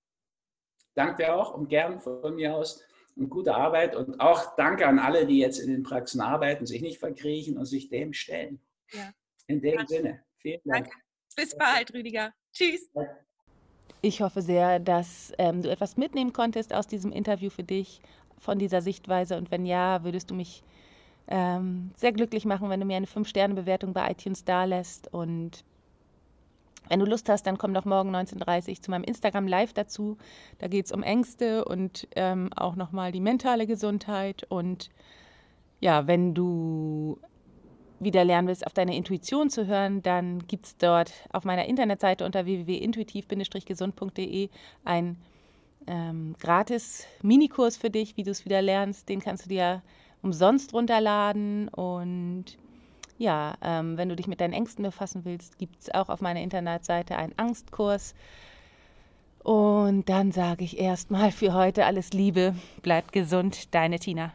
[0.94, 2.82] Danke dir auch und gern von mir aus
[3.16, 6.80] und gute Arbeit und auch danke an alle, die jetzt in den Praxen arbeiten, sich
[6.80, 8.60] nicht verkriechen und sich dem stellen.
[8.92, 9.10] Ja.
[9.48, 9.94] In dem danke.
[9.94, 10.24] Sinne.
[10.38, 10.86] Vielen Dank.
[10.86, 11.07] Danke.
[11.38, 12.32] Bis bald, Rüdiger.
[12.52, 12.90] Tschüss.
[14.02, 18.00] Ich hoffe sehr, dass ähm, du etwas mitnehmen konntest aus diesem Interview für dich,
[18.38, 19.36] von dieser Sichtweise.
[19.36, 20.64] Und wenn ja, würdest du mich
[21.28, 25.14] ähm, sehr glücklich machen, wenn du mir eine 5-Sterne-Bewertung bei iTunes dalässt.
[25.14, 25.62] Und
[26.88, 30.18] wenn du Lust hast, dann komm doch morgen 19.30 Uhr zu meinem Instagram Live dazu.
[30.58, 34.44] Da geht es um Ängste und ähm, auch nochmal die mentale Gesundheit.
[34.48, 34.90] Und
[35.78, 37.20] ja, wenn du
[38.00, 42.24] wieder lernen willst, auf deine Intuition zu hören, dann gibt es dort auf meiner Internetseite
[42.24, 44.48] unter www.intuitiv-gesund.de
[44.84, 45.16] ein
[45.86, 49.08] ähm, gratis Minikurs für dich, wie du es wieder lernst.
[49.08, 49.82] Den kannst du dir
[50.22, 51.68] umsonst runterladen.
[51.68, 52.44] Und
[53.18, 56.40] ja, ähm, wenn du dich mit deinen Ängsten befassen willst, gibt es auch auf meiner
[56.40, 58.14] Internetseite einen Angstkurs.
[59.42, 64.32] Und dann sage ich erstmal für heute alles Liebe, bleib gesund, deine Tina.